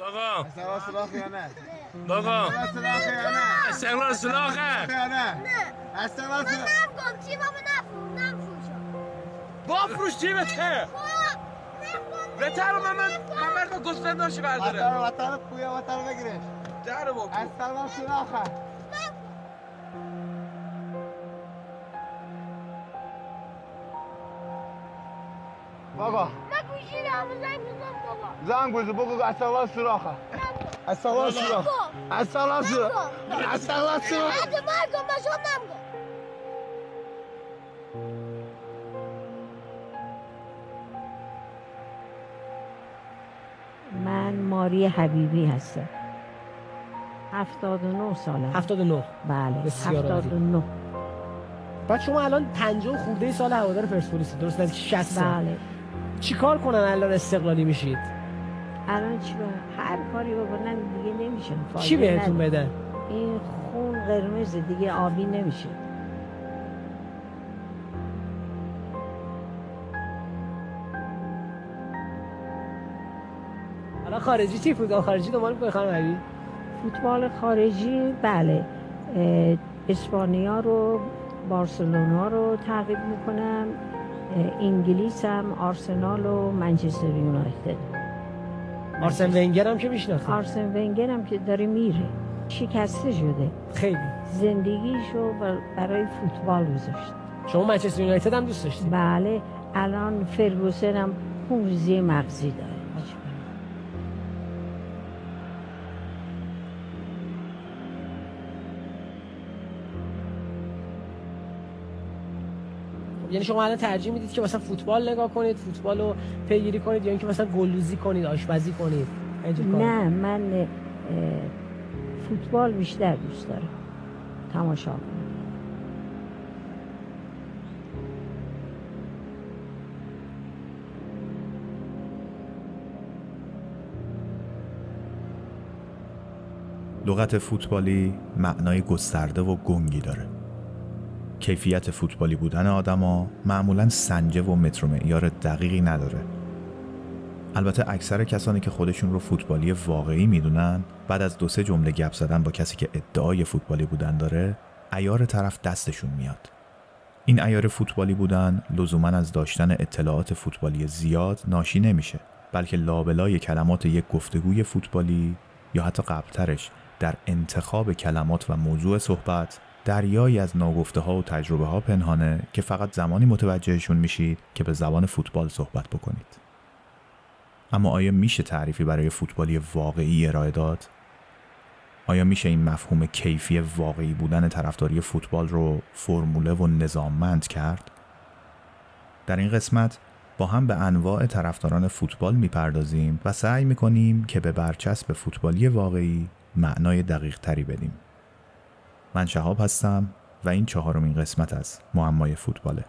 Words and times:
بابا. 0.00 0.46
استقلال 0.46 0.80
سلاخ 0.80 1.12
یا 1.12 1.28
نه؟ 1.28 1.50
بابا. 2.08 2.46
استقلال 2.46 3.00
سلاخ 3.00 3.06
یا 3.06 3.30
نه؟ 3.30 3.68
استقلال 3.68 4.14
سلاخه 4.14 4.92
یا 4.92 5.06
نه؟ 5.06 5.42
استقلال 5.96 6.46
سلاخ. 6.46 6.68
نفگم 6.68 7.16
تیممو 7.26 7.60
نفروش 8.14 8.64
بافروش 9.66 10.14
خب 10.14 10.88
بهتر 12.38 12.72
من 12.72 12.96
من 12.96 13.10
من 13.40 13.54
مرد 13.54 13.82
گستن 13.82 14.16
داشتی 14.16 14.40
برداره. 14.40 14.78
وطن 14.78 14.96
وطن 14.96 15.36
پویا 15.50 15.72
وطن 15.72 16.04
بگیرش. 16.04 16.40
در 16.84 17.12
با 17.12 17.30
استقلال 17.32 17.88
سلاخه 17.88 18.50
بابا. 25.96 26.24
من 26.24 26.62
گوشی 26.68 27.06
همه 27.06 27.34
زنگ 28.46 28.74
بزن 28.74 28.92
بگو 28.92 29.22
استقلال 29.22 29.66
سلاخه 29.66 30.10
استقلال 30.88 31.30
سلاخ 31.30 31.66
استقلال 32.10 32.62
سلاخ 32.62 33.10
استقلال 33.54 34.00
سلاخ 34.00 34.42
حتی 34.42 34.56
مرگم 34.56 35.06
باشم 35.08 35.40
نمگم 35.46 35.84
من 44.04 44.34
ماری 44.36 44.86
حبیبی 44.86 45.46
هستم. 45.46 45.88
79 47.32 48.14
سالم. 48.14 48.50
79 48.54 49.04
بله 49.28 49.62
بسیار 49.64 50.12
عالی. 50.12 50.28
79 50.28 50.62
بعد 51.88 52.00
شما 52.00 52.20
الان 52.20 52.52
50 52.52 52.96
خورده 52.96 53.32
سال 53.32 53.52
هوادار 53.52 53.86
پرسپولیس. 53.86 54.34
درست 54.34 54.60
نزدیک 54.60 54.78
60 54.78 55.02
سال. 55.02 55.24
بله. 55.24 55.56
چیکار 56.20 56.58
کنن 56.58 56.78
الان 56.78 57.12
استقلالی 57.12 57.64
میشید؟ 57.64 58.13
الان 58.88 59.18
چی 59.18 59.34
با 59.34 59.44
هر 59.82 59.98
کاری 60.12 60.34
بکنن 60.34 60.74
دیگه 60.74 61.28
نمیشه. 61.28 61.54
چی 61.76 61.96
بهتون. 61.96 62.38
بدن؟ 62.38 62.70
این 63.10 63.38
خون 63.38 63.92
قرمز 64.06 64.56
دیگه 64.68 64.92
آبی 64.92 65.24
نمیشه. 65.24 65.68
الان 74.06 74.20
خارجی 74.20 74.58
چی 74.58 74.74
فوتبال؟ 74.74 75.00
خارجی 75.00 75.30
دنبال 75.30 75.52
می‌کنی 75.52 75.70
خانم 75.70 76.16
فوتبال 76.82 77.28
خارجی 77.40 78.14
بله. 78.22 78.64
اسپانیا 79.88 80.60
رو 80.60 81.00
بارسلونا 81.48 82.28
رو 82.28 82.56
تعقیب 82.56 82.98
می‌کنم. 82.98 83.66
انگلیس 84.60 85.24
هم 85.24 85.52
آرسنال 85.52 86.26
و 86.26 86.50
منچستر 86.50 87.06
یونایتد. 87.06 87.93
آرسن 89.02 89.30
ونگر 89.30 89.68
هم 89.68 89.78
که 89.78 89.88
می‌شناسه 89.88 90.32
آرسن 90.32 90.64
ونگر 90.76 91.10
هم 91.10 91.24
که 91.24 91.38
داره 91.38 91.66
میره. 91.66 92.04
شکسته 92.48 93.12
شده. 93.12 93.50
خیلی. 93.74 93.96
زندگیشو 94.32 95.32
بر- 95.40 95.58
برای 95.76 96.04
فوتبال 96.06 96.64
گذاشت 96.64 97.12
شما 97.46 97.64
منچستر 97.64 98.00
یونایتد 98.02 98.34
هم 98.34 98.44
دوست 98.44 98.64
داشتید 98.64 98.90
بله. 98.90 99.40
الان 99.74 100.24
فرگوسن 100.24 100.96
هم 100.96 101.10
پوزی 101.48 102.00
مغزی 102.00 102.50
داره. 102.50 102.73
یعنی 113.34 113.44
شما 113.44 113.64
الان 113.64 113.76
ترجیح 113.76 114.12
می‌دید 114.12 114.32
که 114.32 114.40
مثلا 114.40 114.60
فوتبال 114.60 115.08
نگاه 115.08 115.34
کنید 115.34 115.56
فوتبال 115.56 116.00
رو 116.00 116.14
پیگیری 116.48 116.78
کنید 116.78 117.04
یا 117.04 117.10
اینکه 117.10 117.26
مثلا 117.26 117.46
گلدوزی 117.46 117.96
کنید 117.96 118.26
آشپزی 118.26 118.72
کنید؟ 118.72 119.06
نه 119.78 120.08
من 120.08 120.66
فوتبال 122.28 122.72
بیشتر 122.72 123.16
دوست 123.16 123.48
دارم. 123.48 123.68
تماشا 124.52 124.90
کنم 124.90 125.00
لغت 137.06 137.38
فوتبالی 137.38 138.14
معنای 138.36 138.80
گسترده 138.80 139.42
و 139.42 139.56
گنگی 139.56 140.00
داره. 140.00 140.33
کیفیت 141.40 141.90
فوتبالی 141.90 142.36
بودن 142.36 142.66
آدما 142.66 143.30
معمولا 143.44 143.88
سنجه 143.88 144.42
و 144.42 144.54
متر 144.54 144.86
معیار 144.86 145.28
دقیقی 145.28 145.80
نداره. 145.80 146.18
البته 147.54 147.88
اکثر 147.88 148.24
کسانی 148.24 148.60
که 148.60 148.70
خودشون 148.70 149.12
رو 149.12 149.18
فوتبالی 149.18 149.72
واقعی 149.72 150.26
می‌دونن 150.26 150.84
بعد 151.08 151.22
از 151.22 151.38
دو 151.38 151.48
سه 151.48 151.64
جمله 151.64 151.90
گپ 151.90 152.12
زدن 152.12 152.42
با 152.42 152.50
کسی 152.50 152.76
که 152.76 152.88
ادعای 152.94 153.44
فوتبالی 153.44 153.86
بودن 153.86 154.16
داره 154.16 154.56
ایار 154.92 155.24
طرف 155.24 155.60
دستشون 155.60 156.10
میاد. 156.10 156.50
این 157.24 157.40
ایار 157.40 157.68
فوتبالی 157.68 158.14
بودن 158.14 158.62
لزوما 158.70 159.08
از 159.08 159.32
داشتن 159.32 159.70
اطلاعات 159.70 160.34
فوتبالی 160.34 160.86
زیاد 160.86 161.42
ناشی 161.48 161.80
نمیشه 161.80 162.20
بلکه 162.52 162.76
لابلای 162.76 163.38
کلمات 163.38 163.86
یک 163.86 164.04
گفتگوی 164.12 164.62
فوتبالی 164.62 165.36
یا 165.74 165.82
حتی 165.82 166.02
قبلترش 166.02 166.70
در 167.00 167.14
انتخاب 167.26 167.92
کلمات 167.92 168.50
و 168.50 168.56
موضوع 168.56 168.98
صحبت 168.98 169.60
دریایی 169.84 170.38
از 170.38 170.56
ناگفته 170.56 171.00
ها 171.00 171.16
و 171.16 171.22
تجربه 171.22 171.66
ها 171.66 171.80
پنهانه 171.80 172.40
که 172.52 172.62
فقط 172.62 172.92
زمانی 172.92 173.24
متوجهشون 173.24 173.96
میشید 173.96 174.38
که 174.54 174.64
به 174.64 174.72
زبان 174.72 175.06
فوتبال 175.06 175.48
صحبت 175.48 175.88
بکنید 175.88 176.26
اما 177.72 177.90
آیا 177.90 178.12
میشه 178.12 178.42
تعریفی 178.42 178.84
برای 178.84 179.10
فوتبالی 179.10 179.60
واقعی 179.74 180.26
ارائه 180.26 180.50
داد؟ 180.50 180.88
آیا 182.06 182.24
میشه 182.24 182.48
این 182.48 182.64
مفهوم 182.64 183.06
کیفی 183.06 183.58
واقعی 183.58 184.14
بودن 184.14 184.48
طرفداری 184.48 185.00
فوتبال 185.00 185.48
رو 185.48 185.82
فرموله 185.92 186.52
و 186.52 186.66
نظاممند 186.66 187.46
کرد؟ 187.46 187.90
در 189.26 189.36
این 189.36 189.48
قسمت 189.48 189.98
با 190.38 190.46
هم 190.46 190.66
به 190.66 190.74
انواع 190.74 191.26
طرفداران 191.26 191.88
فوتبال 191.88 192.34
می‌پردازیم 192.34 193.20
و 193.24 193.32
سعی 193.32 193.64
می‌کنیم 193.64 194.24
که 194.24 194.40
به 194.40 194.52
برچسب 194.52 195.12
فوتبالی 195.12 195.68
واقعی 195.68 196.28
معنای 196.56 197.02
دقیق 197.02 197.38
تری 197.38 197.64
بدیم. 197.64 197.92
من 199.14 199.26
شهاب 199.26 199.60
هستم 199.60 200.08
و 200.44 200.48
این 200.48 200.66
چهارمین 200.66 201.14
قسمت 201.14 201.52
از 201.52 201.78
معمای 201.94 202.34
فوتباله. 202.34 202.84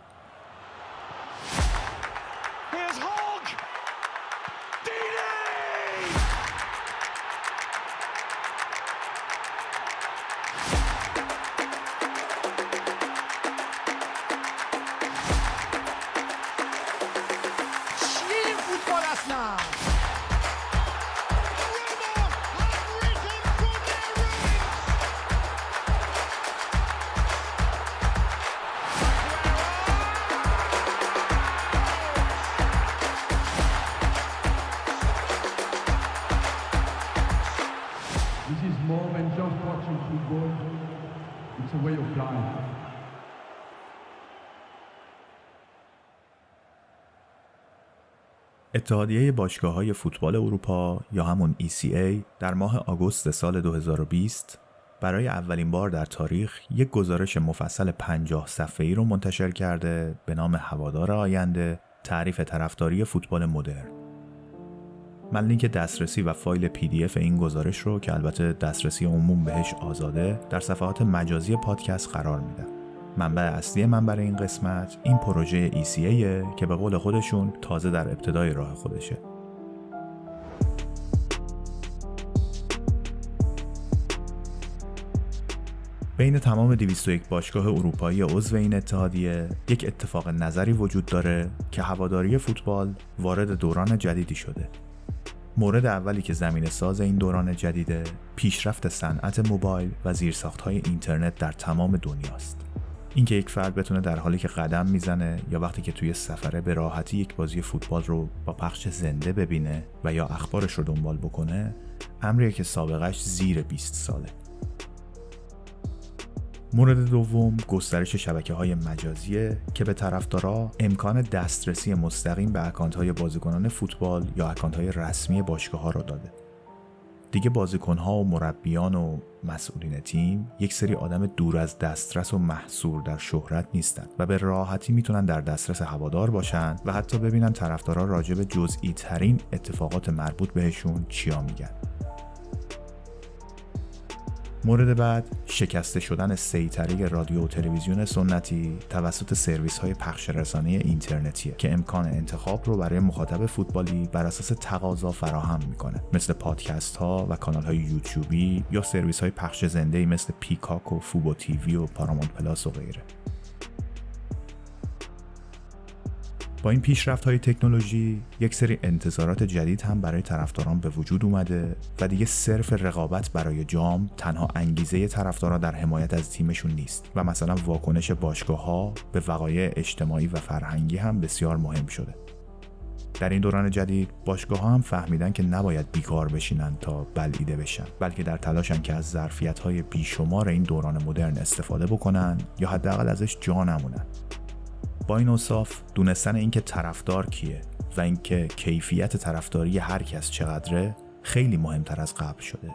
Football. 40.15 40.49
It's 41.59 41.73
a 41.73 41.81
way 41.85 41.95
of 42.03 42.09
life. 42.17 42.75
اتحادیه 48.75 49.31
باشگاه 49.31 49.73
های 49.73 49.93
فوتبال 49.93 50.35
اروپا 50.35 51.01
یا 51.11 51.23
همون 51.23 51.55
ECA 51.63 52.23
در 52.39 52.53
ماه 52.53 52.77
آگوست 52.77 53.31
سال 53.31 53.61
2020 53.61 54.59
برای 55.01 55.27
اولین 55.27 55.71
بار 55.71 55.89
در 55.89 56.05
تاریخ 56.05 56.59
یک 56.71 56.89
گزارش 56.89 57.37
مفصل 57.37 57.91
50 57.91 58.47
صفحه‌ای 58.47 58.95
رو 58.95 59.03
منتشر 59.03 59.51
کرده 59.51 60.15
به 60.25 60.35
نام 60.35 60.55
هوادار 60.55 61.11
آینده 61.11 61.79
تعریف 62.03 62.39
طرفداری 62.39 63.03
فوتبال 63.03 63.45
مدرن. 63.45 64.04
من 65.31 65.47
لینک 65.47 65.65
دسترسی 65.65 66.21
و 66.21 66.33
فایل 66.33 66.67
پی 66.67 66.87
دی 66.87 67.03
اف 67.03 67.17
این 67.17 67.37
گزارش 67.37 67.77
رو 67.77 67.99
که 67.99 68.13
البته 68.13 68.53
دسترسی 68.53 69.05
عموم 69.05 69.43
بهش 69.43 69.73
آزاده 69.73 70.39
در 70.49 70.59
صفحات 70.59 71.01
مجازی 71.01 71.55
پادکست 71.55 72.09
قرار 72.09 72.39
میدم. 72.39 72.67
منبع 73.17 73.41
اصلی 73.41 73.85
من 73.85 74.05
برای 74.05 74.25
این 74.25 74.35
قسمت 74.35 74.97
این 75.03 75.17
پروژه 75.17 75.71
ECA 75.71 76.55
که 76.55 76.65
به 76.65 76.75
قول 76.75 76.97
خودشون 76.97 77.53
تازه 77.61 77.91
در 77.91 78.07
ابتدای 78.07 78.53
راه 78.53 78.73
خودشه. 78.73 79.17
بین 86.17 86.39
تمام 86.39 86.75
201 86.75 87.27
باشگاه 87.27 87.67
اروپایی 87.67 88.21
عضو 88.21 88.55
این 88.55 88.73
اتحادیه 88.73 89.49
یک 89.69 89.85
اتفاق 89.87 90.27
نظری 90.27 90.71
وجود 90.71 91.05
داره 91.05 91.49
که 91.71 91.81
هواداری 91.81 92.37
فوتبال 92.37 92.93
وارد 93.19 93.51
دوران 93.51 93.97
جدیدی 93.97 94.35
شده. 94.35 94.69
مورد 95.57 95.85
اولی 95.85 96.21
که 96.21 96.33
زمین 96.33 96.65
ساز 96.65 97.01
این 97.01 97.15
دوران 97.15 97.55
جدیده 97.55 98.03
پیشرفت 98.35 98.89
صنعت 98.89 99.49
موبایل 99.49 99.91
و 100.05 100.13
زیرساختهای 100.13 100.81
اینترنت 100.85 101.35
در 101.35 101.51
تمام 101.51 101.97
دنیاست. 101.97 102.61
اینکه 103.15 103.35
یک 103.35 103.49
فرد 103.49 103.75
بتونه 103.75 104.01
در 104.01 104.19
حالی 104.19 104.37
که 104.37 104.47
قدم 104.47 104.89
می‌زنه 104.89 105.39
یا 105.51 105.59
وقتی 105.59 105.81
که 105.81 105.91
توی 105.91 106.13
سفره 106.13 106.61
به 106.61 106.73
راحتی 106.73 107.17
یک 107.17 107.35
بازی 107.35 107.61
فوتبال 107.61 108.03
رو 108.03 108.29
با 108.45 108.53
پخش 108.53 108.87
زنده 108.87 109.33
ببینه 109.33 109.83
و 110.03 110.13
یا 110.13 110.25
اخبارش 110.25 110.73
رو 110.73 110.83
دنبال 110.83 111.17
بکنه 111.17 111.75
امریه 112.21 112.51
که 112.51 112.63
سابقش 112.63 113.21
زیر 113.21 113.61
20 113.61 113.93
ساله 113.93 114.29
مورد 116.75 117.09
دوم 117.09 117.57
گسترش 117.67 118.15
شبکه 118.15 118.53
های 118.53 118.75
مجازیه 118.75 119.57
که 119.73 119.83
به 119.83 119.93
طرفدارا 119.93 120.71
امکان 120.79 121.21
دسترسی 121.21 121.93
مستقیم 121.93 122.51
به 122.51 122.67
اکانت 122.67 122.95
های 122.95 123.11
بازیکنان 123.11 123.67
فوتبال 123.67 124.25
یا 124.35 124.49
اکانت 124.49 124.75
های 124.75 124.91
رسمی 124.91 125.41
باشگاه 125.41 125.81
ها 125.81 125.89
رو 125.89 126.01
داده. 126.01 126.33
دیگه 127.31 127.49
بازیکن 127.49 127.97
ها 127.97 128.15
و 128.15 128.27
مربیان 128.27 128.95
و 128.95 129.17
مسئولین 129.43 129.99
تیم 129.99 130.51
یک 130.59 130.73
سری 130.73 130.95
آدم 130.95 131.25
دور 131.25 131.57
از 131.57 131.79
دسترس 131.79 132.33
و 132.33 132.37
محصور 132.37 133.01
در 133.01 133.17
شهرت 133.17 133.67
نیستن 133.73 134.07
و 134.19 134.25
به 134.25 134.37
راحتی 134.37 134.93
می‌تونن 134.93 135.25
در 135.25 135.41
دسترس 135.41 135.81
هوادار 135.81 136.29
باشن 136.29 136.75
و 136.85 136.93
حتی 136.93 137.17
ببینن 137.17 137.53
طرفدارا 137.53 138.05
راجع 138.05 138.35
به 138.35 138.45
جزئی 138.45 138.93
ترین 138.93 139.41
اتفاقات 139.53 140.09
مربوط 140.09 140.51
بهشون 140.51 141.05
چیا 141.09 141.41
میگن. 141.41 141.94
مورد 144.65 144.97
بعد 144.97 145.27
شکسته 145.45 145.99
شدن 145.99 146.35
سیطره 146.35 147.07
رادیو 147.07 147.43
و 147.43 147.47
تلویزیون 147.47 148.05
سنتی 148.05 148.77
توسط 148.89 149.33
سرویس 149.33 149.77
های 149.77 149.93
پخش 149.93 150.29
رسانه 150.29 150.69
اینترنتیه 150.69 151.55
که 151.57 151.73
امکان 151.73 152.05
انتخاب 152.05 152.61
رو 152.65 152.77
برای 152.77 152.99
مخاطب 152.99 153.45
فوتبالی 153.45 154.09
بر 154.11 154.25
اساس 154.25 154.57
تقاضا 154.61 155.11
فراهم 155.11 155.59
می‌کنه. 155.69 156.03
مثل 156.13 156.33
پادکست 156.33 156.97
ها 156.97 157.27
و 157.29 157.35
کانال 157.35 157.63
های 157.63 157.77
یوتیوبی 157.77 158.63
یا 158.71 158.81
سرویس 158.81 159.19
های 159.19 159.31
پخش 159.31 159.65
زنده 159.65 160.05
مثل 160.05 160.33
پیکاک 160.39 160.93
و 160.93 160.99
فوبو 160.99 161.33
تی‌وی 161.33 161.75
و 161.75 161.85
پارامونت 161.85 162.33
پلاس 162.33 162.67
و 162.67 162.69
غیره. 162.69 163.01
با 166.65 166.71
این 166.71 166.81
پیشرفت 166.81 167.25
های 167.25 167.39
تکنولوژی 167.39 168.21
یک 168.39 168.53
سری 168.53 168.79
انتظارات 168.83 169.43
جدید 169.43 169.81
هم 169.81 170.01
برای 170.01 170.21
طرفداران 170.21 170.79
به 170.79 170.89
وجود 170.89 171.25
اومده 171.25 171.75
و 172.01 172.07
دیگه 172.07 172.25
صرف 172.25 172.73
رقابت 172.73 173.31
برای 173.31 173.63
جام 173.63 174.09
تنها 174.17 174.47
انگیزه 174.55 175.07
طرفداران 175.07 175.59
در 175.59 175.75
حمایت 175.75 176.13
از 176.13 176.31
تیمشون 176.31 176.71
نیست 176.71 177.11
و 177.15 177.23
مثلا 177.23 177.55
واکنش 177.55 178.11
باشگاه 178.11 178.65
ها 178.65 178.93
به 179.11 179.23
وقایع 179.27 179.73
اجتماعی 179.75 180.27
و 180.27 180.35
فرهنگی 180.35 180.97
هم 180.97 181.21
بسیار 181.21 181.57
مهم 181.57 181.87
شده. 181.87 182.15
در 183.19 183.29
این 183.29 183.41
دوران 183.41 183.69
جدید 183.69 184.09
باشگاه 184.25 184.59
ها 184.59 184.69
هم 184.69 184.81
فهمیدن 184.81 185.31
که 185.31 185.43
نباید 185.43 185.91
بیکار 185.91 186.27
بشینن 186.27 186.77
تا 186.81 187.03
بلعیده 187.03 187.55
بشن 187.55 187.85
بلکه 187.99 188.23
در 188.23 188.37
تلاشن 188.37 188.81
که 188.81 188.93
از 188.93 189.09
ظرفیت 189.09 189.59
های 189.59 189.81
بیشمار 189.81 190.49
این 190.49 190.63
دوران 190.63 191.03
مدرن 191.03 191.37
استفاده 191.37 191.85
بکنن 191.85 192.37
یا 192.59 192.69
حداقل 192.69 193.09
ازش 193.09 193.37
جا 193.41 193.63
نمونن. 193.63 194.05
با 195.07 195.17
این 195.17 195.29
اصاف 195.29 195.81
دونستن 195.95 196.35
اینکه 196.35 196.61
طرفدار 196.61 197.29
کیه 197.29 197.61
و 197.97 198.01
اینکه 198.01 198.47
کیفیت 198.47 199.17
طرفداری 199.17 199.77
هر 199.77 200.03
کس 200.03 200.31
چقدره 200.31 200.95
خیلی 201.21 201.57
مهمتر 201.57 202.01
از 202.01 202.13
قبل 202.13 202.41
شده 202.41 202.71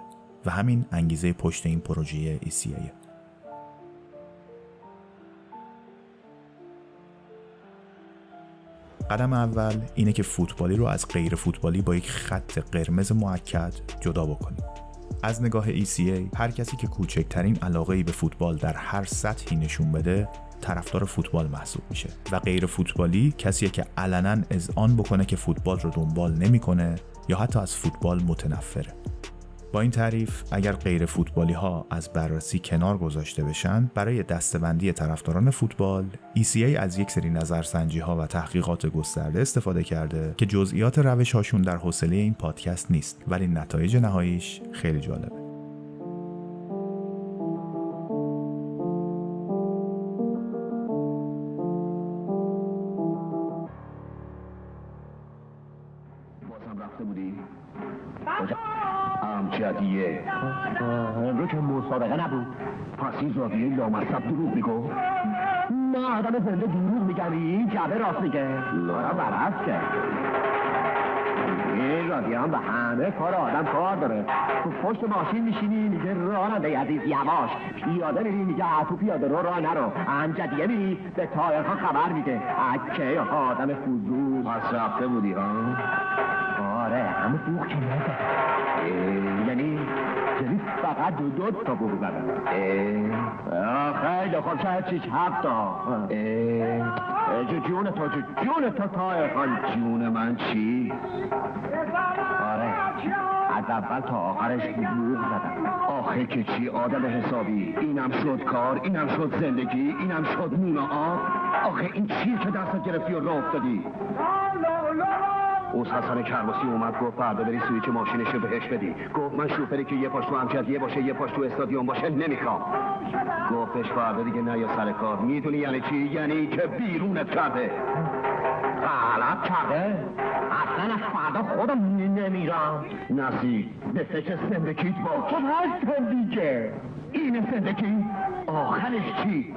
و 0.46 0.50
همین 0.50 0.84
انگیزه 0.92 1.32
پشت 1.32 1.66
این 1.66 1.80
پروژه 1.80 2.38
ECA 2.38 2.90
قدم 9.10 9.32
اول 9.32 9.74
اینه 9.94 10.12
که 10.12 10.22
فوتبالی 10.22 10.76
رو 10.76 10.86
از 10.86 11.08
غیر 11.08 11.34
فوتبالی 11.34 11.82
با 11.82 11.94
یک 11.94 12.10
خط 12.10 12.58
قرمز 12.58 13.12
معکد 13.12 13.72
جدا 14.00 14.26
بکنیم. 14.26 14.64
از 15.22 15.42
نگاه 15.42 15.72
ECA 15.72 16.36
هر 16.36 16.50
کسی 16.50 16.76
که 16.76 16.86
کوچکترین 16.86 17.56
علاقه 17.56 17.94
ای 17.94 18.02
به 18.02 18.12
فوتبال 18.12 18.56
در 18.56 18.76
هر 18.76 19.04
سطحی 19.04 19.56
نشون 19.56 19.92
بده 19.92 20.28
طرفدار 20.60 21.04
فوتبال 21.04 21.46
محسوب 21.46 21.82
میشه. 21.90 22.08
و 22.32 22.38
غیر 22.38 22.66
فوتبالی 22.66 23.34
کسیه 23.38 23.68
که 23.68 23.84
علنا 23.96 24.42
اذعان 24.50 24.96
بکنه 24.96 25.24
که 25.24 25.36
فوتبال 25.36 25.80
رو 25.80 25.90
دنبال 25.90 26.32
نمی‌کنه 26.32 26.94
یا 27.28 27.36
حتی 27.38 27.58
از 27.58 27.76
فوتبال 27.76 28.22
متنفره. 28.22 28.92
با 29.72 29.80
این 29.80 29.90
تعریف 29.90 30.42
اگر 30.50 30.72
غیر 30.72 31.06
فوتبالی 31.06 31.52
ها 31.52 31.86
از 31.90 32.12
بررسی 32.12 32.60
کنار 32.64 32.98
گذاشته 32.98 33.44
بشن 33.44 33.90
برای 33.94 34.22
دستبندی 34.22 34.92
طرفداران 34.92 35.50
فوتبال 35.50 36.04
ECA 36.38 36.56
از 36.56 36.98
یک 36.98 37.10
سری 37.10 37.30
نظرسنجی 37.30 37.98
ها 37.98 38.16
و 38.16 38.26
تحقیقات 38.26 38.86
گسترده 38.86 39.40
استفاده 39.40 39.82
کرده 39.82 40.34
که 40.36 40.46
جزئیات 40.46 40.98
روش 40.98 41.32
هاشون 41.32 41.62
در 41.62 41.76
حوصله 41.76 42.16
این 42.16 42.34
پادکست 42.34 42.90
نیست. 42.90 43.22
ولی 43.28 43.46
نتایج 43.46 43.96
نهاییش 43.96 44.60
خیلی 44.72 45.00
جالبه. 45.00 45.39
رادیوی 63.80 64.04
لامصب 64.10 64.28
دروغ 64.28 64.54
میگو 64.54 64.90
نه 65.70 66.18
آدم 66.18 66.38
زنده 66.38 66.66
دروغ 66.66 67.02
میگن 67.06 67.32
این 67.32 67.68
جبه 67.68 67.98
راست 67.98 68.20
میگه. 68.20 68.46
لارا 68.74 69.12
برعکس 69.12 69.64
که. 69.66 69.74
این 71.74 72.08
رادیو 72.08 72.38
هم 72.38 72.50
به 72.50 72.58
همه 72.58 73.10
کار 73.10 73.34
آدم 73.34 73.64
کار 73.64 73.96
داره. 73.96 74.24
تو 74.64 74.70
پشت 74.70 75.04
ماشین 75.04 75.44
میشینی 75.44 75.88
میگه 75.88 76.14
راننده 76.14 76.78
عزیز 76.78 77.00
یواش. 77.06 77.50
پیاده 77.84 78.22
میری 78.22 78.44
میگه 78.44 78.64
تو 78.88 78.96
پیاده 78.96 79.28
رو 79.28 79.42
راه 79.42 79.60
نرو. 79.60 79.92
امجدیه 80.08 80.66
میری 80.66 80.98
به 81.16 81.26
تایرها 81.26 81.74
خبر 81.74 82.12
میده. 82.12 82.40
اکه 82.72 83.20
آدم 83.20 83.74
فضول 83.74 84.42
پس 84.42 84.74
رفته 84.74 85.06
بودی 85.06 85.32
ها؟ 85.32 85.42
آره 86.84 87.02
همه 87.02 87.38
دوخ 87.46 87.66
که 87.66 87.76
یعنی 89.48 89.78
یعنی 90.42 90.60
فقط 90.82 91.16
دو 91.16 91.28
دو 91.28 91.50
تا 91.50 91.78
زدن 92.00 92.24
خیلی 93.92 94.40
خب 94.40 94.62
شاید 94.62 94.86
چیش 94.86 95.02
هفت 95.12 95.42
تا. 95.42 95.76
جون 97.68 97.90
تو 97.90 98.08
جون 98.44 98.70
تو 98.70 98.86
تای 98.86 99.28
خان. 99.28 99.58
جون 99.74 100.08
من 100.08 100.36
چی؟ 100.36 100.92
آره 102.52 102.72
از 103.58 103.64
اول 103.68 104.00
تا 104.00 104.16
آخرش 104.16 104.62
بوغ 104.62 105.18
زدم. 105.18 105.66
آخه 105.88 106.26
که 106.26 106.44
چی؟ 106.44 106.68
آدم 106.68 107.06
حسابی. 107.06 107.76
اینم 107.80 108.10
شد 108.10 108.44
کار 108.44 108.80
اینم 108.82 109.08
شد 109.08 109.40
زندگی 109.40 109.94
اینم 110.00 110.24
شد 110.24 110.54
نون 110.58 110.78
آب. 110.78 111.18
آخه 111.64 111.90
این 111.94 112.06
چیه 112.06 112.38
که 112.38 112.50
دستت 112.50 112.84
گرفتی 112.84 113.12
و 113.12 113.20
راه 113.20 113.36
افتادی؟ 113.36 113.84
اوز 115.72 115.88
حسن 115.88 116.22
کرماسی 116.22 116.66
اومد 116.66 116.98
گفت 116.98 117.16
فردا 117.16 117.44
بری 117.44 117.60
سویچ 117.68 117.88
ماشینش 117.88 118.28
رو 118.34 118.40
بهش 118.40 118.66
بدی. 118.66 118.94
گفت 119.14 119.34
من 119.34 119.48
شوفری 119.48 119.84
که 119.84 119.94
یه 119.94 120.08
پاش 120.08 120.24
تو 120.24 120.34
امجدیه 120.34 120.78
باشه 120.78 121.02
یه 121.02 121.12
پاش 121.12 121.30
تو 121.30 121.42
استادیوم 121.42 121.86
باشه 121.86 122.08
نمی‌خوام. 122.08 122.60
گفتش 123.54 123.92
فردا 123.92 124.22
دیگه 124.22 124.42
نه 124.42 124.58
یا 124.58 124.76
سر 124.76 124.92
کار. 124.92 125.18
می‌دونی 125.18 125.58
یعنی 125.58 125.80
چی؟ 125.80 125.96
یعنی 125.96 126.46
که 126.46 126.66
بیرونت 126.66 127.30
کرده. 127.30 127.70
غلط 128.82 129.42
کرده. 129.42 130.04
اصلا 130.50 130.94
از 130.94 131.00
فردا 131.12 131.42
خودم 131.56 131.96
نمیرم 131.96 132.84
نسی 133.10 133.70
به 133.94 134.04
فکر 134.04 134.36
زندگیت 134.50 134.94
با 135.04 135.10
خب 135.10 135.36
هستم 135.36 136.10
دیگه. 136.10 136.72
این 137.12 137.46
زندگی 137.52 138.04
آخرش 138.46 139.22
چی؟ 139.22 139.54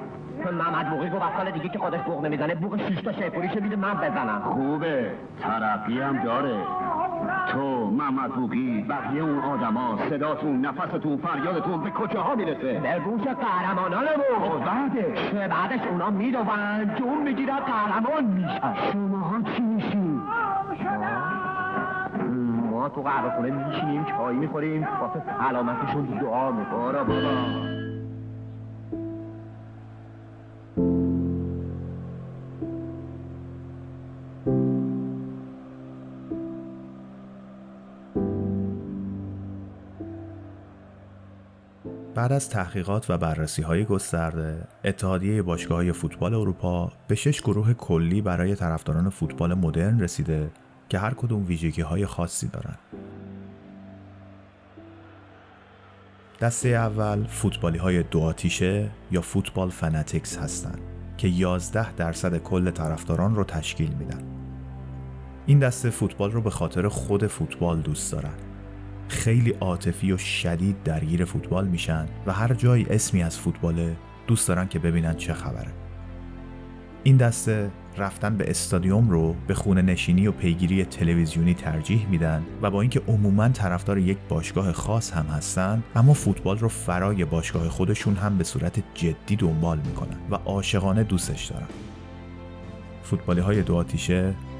محمد 0.52 0.90
بوقی 0.90 1.10
گفت 1.10 1.22
از 1.22 1.30
سال 1.36 1.50
دیگه 1.50 1.68
که 1.68 1.78
خودش 1.78 2.00
بوق 2.00 2.24
نمی‌زنه 2.24 2.54
بوق 2.54 2.88
شیش 2.88 3.02
تا 3.02 3.12
شیپوریشو 3.12 3.60
میده 3.60 3.76
من 3.76 3.94
بزنم. 3.94 4.42
خوبه 4.44 5.10
ترقی 5.40 6.00
هم 6.00 6.22
داره. 6.22 6.56
تو 7.52 7.90
محمد 7.90 8.30
بوقی 8.30 8.82
بقیه 8.88 9.22
اون 9.22 9.38
آدما 9.38 9.98
صداتون 10.10 10.60
نفستون 10.60 11.16
فریادتون 11.16 11.80
به 11.80 11.90
کجاها 11.90 12.34
می‌رسه؟ 12.34 12.80
به 12.80 13.00
گوش 13.04 13.22
قهرمانانمون 13.22 14.60
بعدش 14.64 15.30
که 15.30 15.48
بعدش 15.48 15.86
اونا 15.90 16.10
میدوون 16.10 16.94
جون 16.98 17.22
می‌گیرن 17.22 17.56
قهرمان 17.56 18.24
میشن. 18.24 18.74
شماها 18.92 19.42
چی 19.56 19.62
میشین؟ 19.62 20.22
ما 22.70 22.88
تو 22.88 23.02
قهوه 23.02 23.30
خونه 23.36 23.50
میشینیم 23.50 24.04
چای 24.04 24.36
می‌خوریم 24.36 24.88
واسه 25.00 25.22
سلامتشون 25.38 26.04
دعا 26.04 26.50
می‌کنم 26.50 27.04
بابا. 27.04 27.73
بعد 42.24 42.32
از 42.32 42.48
تحقیقات 42.48 43.10
و 43.10 43.18
بررسی 43.18 43.62
های 43.62 43.84
گسترده، 43.84 44.64
اتحادیه 44.84 45.42
باشگاه 45.42 45.92
فوتبال 45.92 46.34
اروپا 46.34 46.92
به 47.08 47.14
شش 47.14 47.40
گروه 47.40 47.72
کلی 47.72 48.20
برای 48.20 48.54
طرفداران 48.54 49.10
فوتبال 49.10 49.54
مدرن 49.54 50.00
رسیده 50.00 50.50
که 50.88 50.98
هر 50.98 51.14
کدوم 51.14 51.46
ویژگی 51.46 51.82
های 51.82 52.06
خاصی 52.06 52.48
دارند. 52.48 52.78
دسته 56.40 56.68
اول 56.68 57.24
فوتبالی 57.24 57.78
های 57.78 58.02
دو 58.02 58.20
آتیشه 58.20 58.90
یا 59.10 59.20
فوتبال 59.20 59.70
فناتیکس 59.70 60.38
هستند 60.38 60.80
که 61.16 61.28
11 61.28 61.92
درصد 61.92 62.38
کل 62.38 62.70
طرفداران 62.70 63.34
رو 63.34 63.44
تشکیل 63.44 63.90
میدن. 63.92 64.22
این 65.46 65.58
دسته 65.58 65.90
فوتبال 65.90 66.32
رو 66.32 66.40
به 66.40 66.50
خاطر 66.50 66.88
خود 66.88 67.26
فوتبال 67.26 67.80
دوست 67.80 68.12
دارند. 68.12 68.53
خیلی 69.08 69.50
عاطفی 69.50 70.12
و 70.12 70.18
شدید 70.18 70.82
درگیر 70.82 71.24
فوتبال 71.24 71.66
میشن 71.66 72.06
و 72.26 72.32
هر 72.32 72.54
جایی 72.54 72.86
اسمی 72.90 73.22
از 73.22 73.38
فوتباله 73.38 73.96
دوست 74.26 74.48
دارن 74.48 74.68
که 74.68 74.78
ببینن 74.78 75.14
چه 75.14 75.34
خبره. 75.34 75.72
این 77.02 77.16
دسته 77.16 77.70
رفتن 77.98 78.36
به 78.36 78.50
استادیوم 78.50 79.10
رو 79.10 79.36
به 79.46 79.54
خونه 79.54 79.82
نشینی 79.82 80.26
و 80.26 80.32
پیگیری 80.32 80.84
تلویزیونی 80.84 81.54
ترجیح 81.54 82.06
میدن 82.08 82.42
و 82.62 82.70
با 82.70 82.80
اینکه 82.80 83.02
عموما 83.08 83.48
طرفدار 83.48 83.98
یک 83.98 84.18
باشگاه 84.28 84.72
خاص 84.72 85.12
هم 85.12 85.26
هستن 85.26 85.82
اما 85.96 86.14
فوتبال 86.14 86.58
رو 86.58 86.68
فرای 86.68 87.24
باشگاه 87.24 87.68
خودشون 87.68 88.16
هم 88.16 88.38
به 88.38 88.44
صورت 88.44 88.82
جدی 88.94 89.36
دنبال 89.36 89.78
می‌کنن 89.78 90.16
و 90.30 90.34
عاشقانه 90.34 91.04
دوستش 91.04 91.44
دارن 91.44 91.66
فوتبالی 93.02 93.40
های 93.40 93.62
دو 93.62 93.84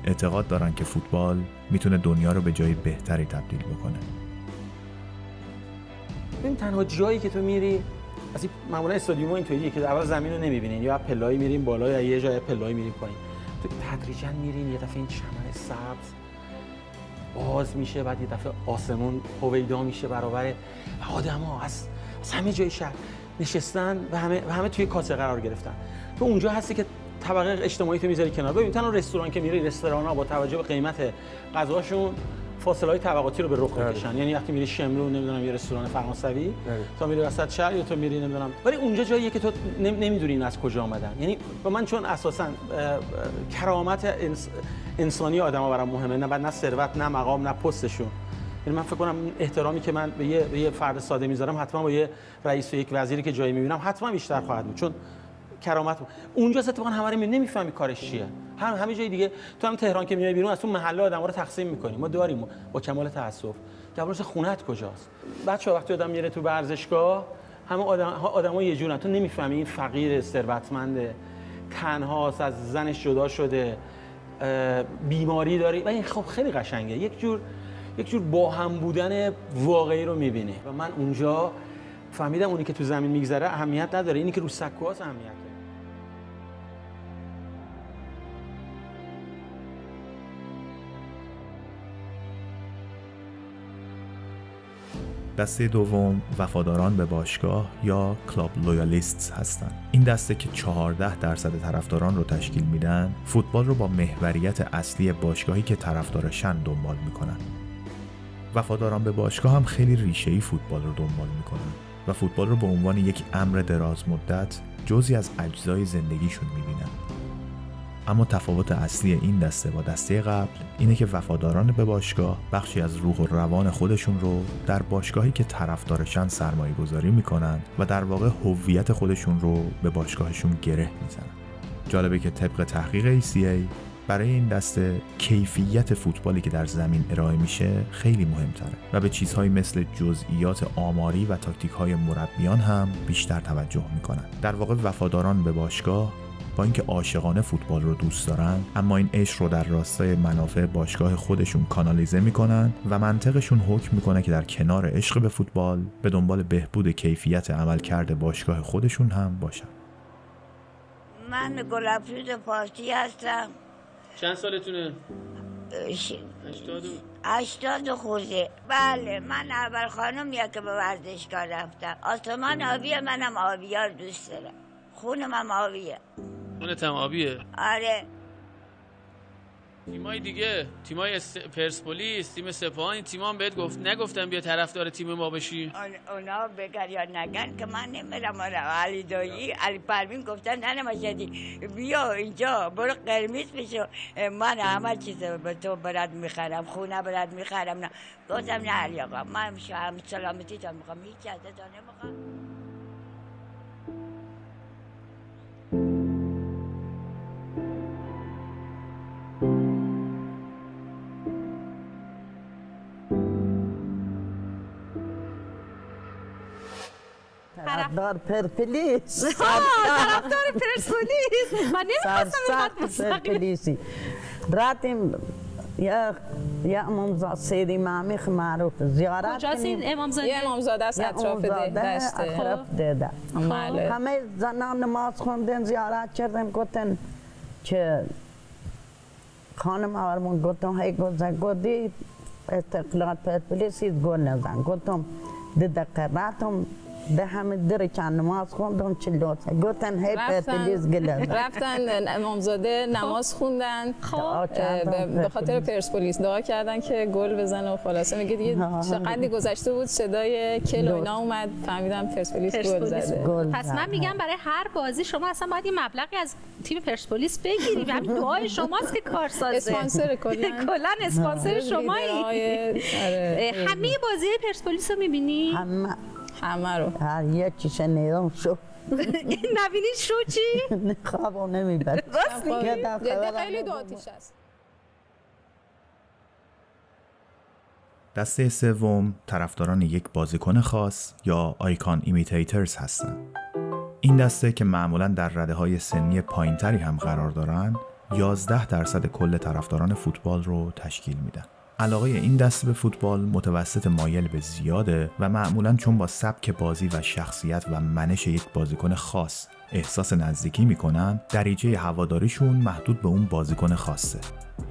اعتقاد 0.04 0.48
دارن 0.48 0.74
که 0.74 0.84
فوتبال 0.84 1.42
می‌تونه 1.70 1.98
دنیا 1.98 2.32
رو 2.32 2.40
به 2.40 2.52
جای 2.52 2.74
بهتری 2.74 3.24
تبدیل 3.24 3.58
بکنه 3.58 3.98
این 6.46 6.56
تنها 6.56 6.84
جایی 6.84 7.18
که 7.18 7.28
تو 7.28 7.38
میری 7.38 7.82
اصلا 8.34 8.50
معمولا 8.70 8.94
استادیوم 8.94 9.32
اینطوریه 9.32 9.70
که 9.70 9.80
اول 9.80 10.04
زمین 10.04 10.32
رو 10.32 10.38
نمی‌بینین 10.38 10.82
یا 10.82 10.98
پلایی 10.98 11.38
میریم 11.38 11.64
بالا 11.64 11.88
یا 11.88 12.00
یه 12.00 12.20
جای 12.20 12.38
پلایی 12.38 12.74
میریم 12.74 12.92
پایین. 12.92 13.16
تو 13.62 13.68
تدریجا 13.68 14.28
میرین 14.42 14.72
یه 14.72 14.78
دفعه 14.78 14.96
این 14.96 15.06
چمن 15.06 15.52
سبز 15.52 16.12
باز 17.34 17.76
میشه 17.76 18.02
بعد 18.02 18.20
یه 18.20 18.26
دفعه 18.26 18.52
آسمون 18.66 19.20
هویدا 19.42 19.82
میشه 19.82 20.08
برابر 20.08 20.52
آدما 21.14 21.60
از 21.60 21.86
از 22.22 22.32
همه 22.32 22.52
جای 22.52 22.70
شهر 22.70 22.92
نشستن 23.40 24.06
و 24.12 24.18
همه 24.18 24.42
و 24.48 24.52
همه 24.52 24.68
توی 24.68 24.86
کاسه 24.86 25.16
قرار 25.16 25.40
گرفتن. 25.40 25.74
تو 26.18 26.24
اونجا 26.24 26.50
هستی 26.50 26.74
که 26.74 26.84
طبقه 27.20 27.64
اجتماعی 27.64 27.98
تو 27.98 28.06
می‌ذاری 28.06 28.30
کنار. 28.30 28.52
ببین 28.52 28.70
تنها 28.70 28.90
رستوران 28.90 29.30
که 29.30 29.40
میری 29.40 29.60
رستوران 29.60 30.06
ها 30.06 30.14
با 30.14 30.24
توجه 30.24 30.56
به 30.56 30.62
قیمت 30.62 31.12
غذاشون 31.54 32.14
فاصله 32.64 32.90
های 32.90 32.98
طبقاتی 32.98 33.42
رو 33.42 33.48
به 33.48 33.56
رخ 33.58 33.78
می‌کشن. 33.78 34.16
یعنی 34.16 34.34
وقتی 34.34 34.52
میری 34.52 34.66
شمرو 34.66 35.08
نمی‌دونم 35.08 35.44
یه 35.44 35.52
رستوران 35.52 35.86
فرانسوی 35.86 36.52
تا 36.98 37.06
میری 37.06 37.20
وسط 37.20 37.50
شهر 37.50 37.76
یا 37.76 37.82
تو 37.82 37.96
میری 37.96 38.20
نمی‌دونم. 38.20 38.50
ولی 38.64 38.76
اونجا 38.76 39.04
جاییه 39.04 39.30
که 39.30 39.38
تو 39.38 39.52
نمی‌دونین 39.80 40.42
از 40.42 40.60
کجا 40.60 40.82
آمدن 40.82 41.12
یعنی 41.20 41.38
با 41.64 41.70
من 41.70 41.84
چون 41.84 42.04
اساسا 42.04 42.46
کرامت 43.60 44.04
انس... 44.04 44.48
انسانی 44.98 45.40
آدما 45.40 45.70
برام 45.70 45.88
مهمه. 45.88 46.16
نه 46.16 46.38
نه 46.38 46.50
ثروت 46.50 46.96
نه 46.96 47.08
مقام 47.08 47.48
نه 47.48 47.52
پستشون. 47.52 48.06
یعنی 48.66 48.76
من 48.76 48.82
فکر 48.82 48.96
کنم 48.96 49.16
احترامی 49.38 49.80
که 49.80 49.92
من 49.92 50.10
به 50.10 50.26
یه, 50.26 50.40
به 50.40 50.58
یه 50.58 50.70
فرد 50.70 50.98
ساده 50.98 51.26
می‌ذارم 51.26 51.58
حتما 51.58 51.82
با 51.82 51.90
یه 51.90 52.10
رئیس 52.44 52.74
و 52.74 52.76
یک 52.76 52.88
وزیری 52.92 53.22
که 53.22 53.32
جایی 53.32 53.52
می‌بینم 53.52 53.80
حتما 53.84 54.10
بیشتر 54.10 54.40
خواهد 54.40 54.64
بود. 54.64 54.74
چون 54.74 54.94
کرامت 55.62 55.98
اونجا 56.34 56.60
اتفاقا 56.60 56.90
همه 56.90 57.10
رو 57.10 57.16
نمی‌فهمی 57.16 57.72
کارش 57.72 58.00
چیه. 58.00 58.26
هم 58.58 58.74
همه 58.74 58.94
جای 58.94 59.08
دیگه 59.08 59.30
تو 59.60 59.66
هم 59.66 59.76
تهران 59.76 60.06
که 60.06 60.16
میای 60.16 60.34
بیرون 60.34 60.50
از 60.50 60.64
اون 60.64 60.72
محله 60.72 61.02
آدم‌ها 61.02 61.26
رو 61.26 61.32
تقسیم 61.32 61.66
می‌کنیم 61.66 62.00
ما 62.00 62.08
داریم 62.08 62.46
با 62.72 62.80
کمال 62.80 63.08
تاسف 63.08 63.54
جوابش 63.96 64.20
خونت 64.20 64.62
کجاست؟ 64.62 65.10
بچه 65.46 65.72
وقتی 65.72 65.92
آدم 65.92 66.10
میره 66.10 66.30
تو 66.30 66.40
ورزشگاه 66.40 67.26
همه 67.68 67.84
آدم 67.84 68.06
آدم‌ها 68.06 68.62
یه 68.62 68.76
جورن. 68.76 68.98
تو 68.98 69.08
نمی‌فهمی 69.08 69.54
این 69.54 69.64
فقیر 69.64 70.20
ثروتمنده. 70.20 71.14
تنهاست 71.70 72.40
از 72.40 72.72
زنش 72.72 73.04
جدا 73.04 73.28
شده. 73.28 73.76
بیماری 75.08 75.58
داری. 75.58 75.82
و 75.82 75.88
این 75.88 76.02
خب 76.02 76.26
خیلی 76.26 76.50
قشنگه. 76.50 76.96
یک 76.96 77.20
جور 77.20 77.40
یک 77.98 78.10
جور 78.10 78.22
با 78.22 78.50
هم 78.50 78.78
بودن 78.78 79.32
واقعی 79.54 80.04
رو 80.04 80.14
می‌بینی. 80.14 80.54
و 80.66 80.72
من 80.72 80.88
اونجا 80.96 81.52
فهمیدم 82.12 82.50
اونی 82.50 82.64
که 82.64 82.72
تو 82.72 82.84
زمین 82.84 83.10
میگذره 83.10 83.46
اهمیت 83.46 83.94
نداره. 83.94 84.18
اینی 84.18 84.32
که 84.32 84.40
رو 84.40 84.48
سکوهاست 84.48 85.02
اهمیت 85.02 85.43
دسته 95.38 95.68
دوم 95.68 96.22
وفاداران 96.38 96.96
به 96.96 97.04
باشگاه 97.04 97.70
یا 97.84 98.16
کلاب 98.34 98.50
لویالیست 98.64 99.32
هستند. 99.36 99.72
این 99.92 100.02
دسته 100.02 100.34
که 100.34 100.48
14 100.48 101.16
درصد 101.16 101.58
طرفداران 101.58 102.16
رو 102.16 102.24
تشکیل 102.24 102.64
میدن، 102.64 103.14
فوتبال 103.24 103.66
رو 103.66 103.74
با 103.74 103.86
محوریت 103.86 104.60
اصلی 104.74 105.12
باشگاهی 105.12 105.62
که 105.62 105.76
طرفدارشن 105.76 106.56
دنبال 106.58 106.96
می‌کنن. 107.04 107.36
وفاداران 108.54 109.04
به 109.04 109.10
باشگاه 109.10 109.52
هم 109.52 109.64
خیلی 109.64 109.96
ریشه‌ای 109.96 110.40
فوتبال 110.40 110.82
رو 110.82 110.92
دنبال 110.92 111.28
می‌کنن 111.36 111.72
و 112.08 112.12
فوتبال 112.12 112.48
رو 112.48 112.56
به 112.56 112.66
عنوان 112.66 112.98
یک 112.98 113.22
امر 113.32 113.58
دراز 113.58 114.08
مدت 114.08 114.60
جزی 114.86 115.14
از 115.14 115.30
اجزای 115.38 115.84
زندگیشون 115.84 116.48
می‌بینن. 116.56 116.88
اما 118.08 118.24
تفاوت 118.24 118.72
اصلی 118.72 119.12
این 119.12 119.38
دسته 119.38 119.70
با 119.70 119.82
دسته 119.82 120.20
قبل 120.20 120.48
اینه 120.78 120.94
که 120.94 121.06
وفاداران 121.06 121.66
به 121.66 121.84
باشگاه 121.84 122.38
بخشی 122.52 122.80
از 122.80 122.96
روح 122.96 123.16
و 123.16 123.26
روان 123.26 123.70
خودشون 123.70 124.20
رو 124.20 124.42
در 124.66 124.82
باشگاهی 124.82 125.30
که 125.30 125.44
طرفدارشن 125.44 126.28
سرمایه 126.28 126.74
گذاری 126.74 127.10
می‌کنن 127.10 127.60
و 127.78 127.84
در 127.84 128.04
واقع 128.04 128.28
هویت 128.44 128.92
خودشون 128.92 129.40
رو 129.40 129.70
به 129.82 129.90
باشگاهشون 129.90 130.56
گره 130.62 130.90
می‌زنن. 131.02 131.26
جالبه 131.88 132.18
که 132.18 132.30
طبق 132.30 132.64
تحقیق 132.64 133.20
ACA 133.20 133.68
برای 134.08 134.28
این 134.28 134.48
دسته 134.48 135.00
کیفیت 135.18 135.94
فوتبالی 135.94 136.40
که 136.40 136.50
در 136.50 136.66
زمین 136.66 137.04
ارائه 137.10 137.36
میشه 137.36 137.84
خیلی 137.90 138.24
مهمتره 138.24 138.72
و 138.92 139.00
به 139.00 139.08
چیزهایی 139.08 139.50
مثل 139.50 139.84
جزئیات 139.94 140.66
آماری 140.76 141.24
و 141.24 141.36
تاکتیک 141.36 141.70
های 141.70 141.94
مربیان 141.94 142.58
هم 142.58 142.88
بیشتر 143.06 143.40
توجه 143.40 143.84
می‌کنن. 143.94 144.24
در 144.42 144.54
واقع 144.54 144.74
وفاداران 144.74 145.42
به 145.42 145.52
باشگاه 145.52 146.12
با 146.56 146.64
اینکه 146.64 146.82
عاشقانه 146.82 147.40
فوتبال 147.40 147.82
رو 147.82 147.94
دوست 147.94 148.28
دارن 148.28 148.64
اما 148.76 148.96
این 148.96 149.10
عشق 149.14 149.42
رو 149.42 149.48
در 149.48 149.64
راستای 149.64 150.14
منافع 150.14 150.66
باشگاه 150.66 151.16
خودشون 151.16 151.66
کانالیزه 151.66 152.20
می‌کنن 152.20 152.72
و 152.90 152.98
منطقشون 152.98 153.58
حکم 153.58 153.96
می‌کنه 153.96 154.22
که 154.22 154.30
در 154.30 154.44
کنار 154.44 154.90
عشق 154.96 155.20
به 155.20 155.28
فوتبال 155.28 155.82
به 156.02 156.10
دنبال 156.10 156.42
بهبود 156.42 156.88
کیفیت 156.88 157.50
عملکرد 157.50 158.18
باشگاه 158.18 158.62
خودشون 158.62 159.10
هم 159.10 159.38
باشن. 159.40 159.68
من 161.30 161.66
گلافیز 161.70 162.30
پارتی 162.30 162.92
هستم. 162.92 163.48
چند 164.20 164.34
سالتونه؟ 164.34 164.92
هشتاد 167.24 167.90
خورده 167.94 168.50
بله 168.68 169.20
من 169.20 169.50
اول 169.50 169.88
خانم 169.88 170.32
یا 170.32 170.46
که 170.46 170.60
به 170.60 170.76
ورزشگاه 170.76 171.46
رفتم. 171.46 171.96
آسمان 172.02 172.62
آبیه 172.62 173.00
منم 173.00 173.36
آبیار 173.36 173.88
دوست 173.88 174.30
دارم. 174.30 174.54
خونم 174.94 175.34
هم 175.34 175.50
آبیه. 175.50 175.98
خونت 176.64 176.82
هم 176.82 176.94
آبیه. 176.94 177.38
آره. 177.58 178.06
تیمای 179.92 180.20
دیگه 180.20 180.66
تیمای 180.84 181.20
پرسپولیس 181.56 182.34
تیم 182.34 182.52
سپاهان 182.52 182.94
این 182.94 183.04
تیمان 183.04 183.38
بهت 183.38 183.56
گفت 183.56 183.78
نگفتم 183.78 184.30
بیا 184.30 184.40
طرفدار 184.40 184.90
تیم 184.90 185.12
ما 185.12 185.30
بشی. 185.30 185.72
اونا 186.12 186.48
بگر 186.48 186.90
یا 186.90 187.04
نگن 187.04 187.56
که 187.56 187.66
من 187.66 187.88
نمیرم 187.88 188.42
علی 188.42 189.02
دایی 189.02 189.50
علی 189.50 189.78
پروین 189.78 190.22
گفتن 190.22 190.58
نه 190.58 190.82
مشهدی 190.82 191.58
بیا 191.76 192.12
اینجا 192.12 192.70
برو 192.70 192.94
قرمیز 193.06 193.52
بشو. 193.52 193.86
من 194.30 194.58
همه 194.58 194.96
چیز 194.96 195.18
به 195.18 195.54
تو 195.54 195.76
برد 195.76 196.12
می‌خرم 196.12 196.64
خونه 196.64 197.02
برد 197.02 197.32
می‌خرم 197.32 197.78
نه. 197.78 197.90
گفتم 198.30 198.52
نه 198.52 198.70
علی 198.70 199.00
آقا 199.00 199.24
من 199.24 199.58
هم 199.70 199.98
سلامتی 200.06 200.58
تا 200.58 200.72
می‌خوام. 200.72 201.02
هیچ 201.02 201.26
از 201.26 201.40
نمی‌خوام. 201.76 202.43
طرفدار 217.84 218.18
پرپلیس 218.18 219.24
طرفدار 219.24 220.46
پرسپولیس 220.54 221.72
من 221.72 221.86
نمی‌خواستم 221.86 223.04
پرپلیسی 223.04 223.78
رفتیم 224.52 225.14
یا 225.78 226.14
یا 226.64 226.80
امامزاده 226.80 227.34
سید 227.34 227.70
امامی 227.70 228.18
معروف 228.28 228.72
زیارت 228.82 229.36
کجاست 229.36 229.64
این 229.64 229.80
امامزاده 229.84 230.28
یه 230.28 230.36
امامزاده 230.44 230.84
است 230.84 231.00
اطراف 231.00 231.44
دشت 231.44 232.20
اطراف 232.20 232.60
ده 232.76 233.10
همه 233.90 234.20
زنان 234.38 234.84
نماز 234.84 235.14
خوندن 235.16 235.64
زیارت 235.64 236.14
کردن 236.14 236.50
گفتن 236.50 236.98
که 237.64 238.04
خانم 239.56 239.96
آرمون 239.96 240.42
گفتم 240.42 240.80
هی 240.80 240.92
گفتم 240.92 241.36
گفتی 241.36 241.92
استقلال 242.48 243.16
پرپلیسی 243.24 243.90
گل 243.90 244.20
نزن 244.20 244.62
گفتم 244.62 245.04
ده 245.60 245.68
دقیقه 245.68 246.08
ده 247.16 247.26
همه 247.26 247.56
در 247.56 247.86
چند 247.86 248.20
نماز 248.20 248.54
خوندم 248.54 248.96
لطفه 249.20 249.54
گفتن 249.54 250.04
هی 250.04 250.16
پرسپولیس 250.16 250.86
گل 250.86 251.08
رفتن 251.08 252.08
امامزاده 252.08 252.86
نماز 252.86 253.34
خوندن. 253.34 253.94
خب. 254.00 254.48
به 255.22 255.28
خاطر 255.28 255.60
پرسپولیس 255.60 256.20
دعا 256.20 256.40
کردن 256.40 256.80
که 256.80 257.06
گل 257.06 257.42
بزنه 257.42 257.70
و 257.70 257.76
خلاصه. 257.76 258.18
میگه 258.18 258.36
دیگه 258.36 258.54
چقدر 258.90 259.28
گذشته 259.28 259.72
بود 259.72 259.84
صدای 259.84 260.60
کل 260.60 260.90
و 260.90 260.94
اینا 260.94 261.18
اومد. 261.18 261.48
فهمیدم 261.66 262.06
پرسپولیس 262.06 262.56
گل 262.56 262.84
زده. 262.84 263.50
پس 263.52 263.68
من 263.68 263.90
میگم 263.90 264.14
برای 264.18 264.36
هر 264.38 264.66
بازی 264.74 265.04
شما 265.04 265.28
اصلا 265.28 265.48
باید 265.50 265.66
یه 265.66 265.72
مبلغی 265.72 266.16
از 266.16 266.34
تیم 266.64 266.80
پرسپولیس 266.80 267.38
بگیری 267.38 267.90
همین 267.90 268.14
دعای 268.14 268.48
شماست 268.48 268.94
که 268.94 269.00
کارسازه 269.00 269.56
اسپانسر 269.56 270.14
کلا. 270.14 270.48
کلا 270.66 270.88
اسپانسر 271.00 271.60
شمایی. 271.60 272.08
همه 273.52 273.88
بازی 274.02 274.26
پرسپولیس 274.46 274.90
رو 274.90 274.98
می‌بینی؟ 274.98 275.54
همه 276.44 276.78
رو 276.78 276.98
هر 277.00 277.24
یه 277.24 277.52
چیش 277.58 277.80
نیدم 277.80 278.28
شو 278.28 278.56
نبینی 279.58 279.86
شو 279.98 280.14
چی؟ 280.28 280.40
خوابو 281.10 281.46
نمیبر 281.46 281.94
راست 282.14 282.42
خیلی 283.36 283.62
دو 283.62 283.72
آتیش 283.72 284.08
است 284.08 284.34
دسته 288.16 288.48
سوم 288.48 289.14
طرفداران 289.26 289.82
یک 289.82 290.04
بازیکن 290.12 290.60
خاص 290.60 291.12
یا 291.24 291.56
icon 291.58 292.02
imitators 292.04 292.76
هستند. 292.76 293.16
این 294.00 294.16
دسته 294.16 294.52
که 294.52 294.64
معمولا 294.64 295.08
در 295.08 295.28
رده 295.28 295.54
های 295.54 295.78
سنی 295.78 296.20
پایینتری 296.20 296.76
هم 296.76 296.96
قرار 296.96 297.30
دارند 297.30 297.76
11 298.12 298.66
درصد 298.66 299.06
کل 299.06 299.38
طرفداران 299.38 299.94
فوتبال 299.94 300.44
رو 300.44 300.70
تشکیل 300.76 301.16
میدن. 301.16 301.44
علاقه 301.78 302.08
این 302.08 302.36
دسته 302.36 302.66
به 302.66 302.72
فوتبال 302.72 303.20
متوسط 303.20 303.86
مایل 303.86 304.28
به 304.28 304.40
زیاده 304.40 305.10
و 305.20 305.28
معمولا 305.28 305.76
چون 305.76 305.98
با 305.98 306.06
سبک 306.06 306.50
بازی 306.50 306.88
و 306.88 307.02
شخصیت 307.02 307.64
و 307.70 307.80
منش 307.80 308.26
یک 308.26 308.42
بازیکن 308.54 308.94
خاص 308.94 309.46
احساس 309.72 310.12
نزدیکی 310.12 310.64
می‌کنن 310.64 311.20
دریجه 311.28 311.78
هواداریشون 311.78 312.56
محدود 312.56 313.02
به 313.02 313.08
اون 313.08 313.24
بازیکن 313.24 313.74
خاصه. 313.74 314.18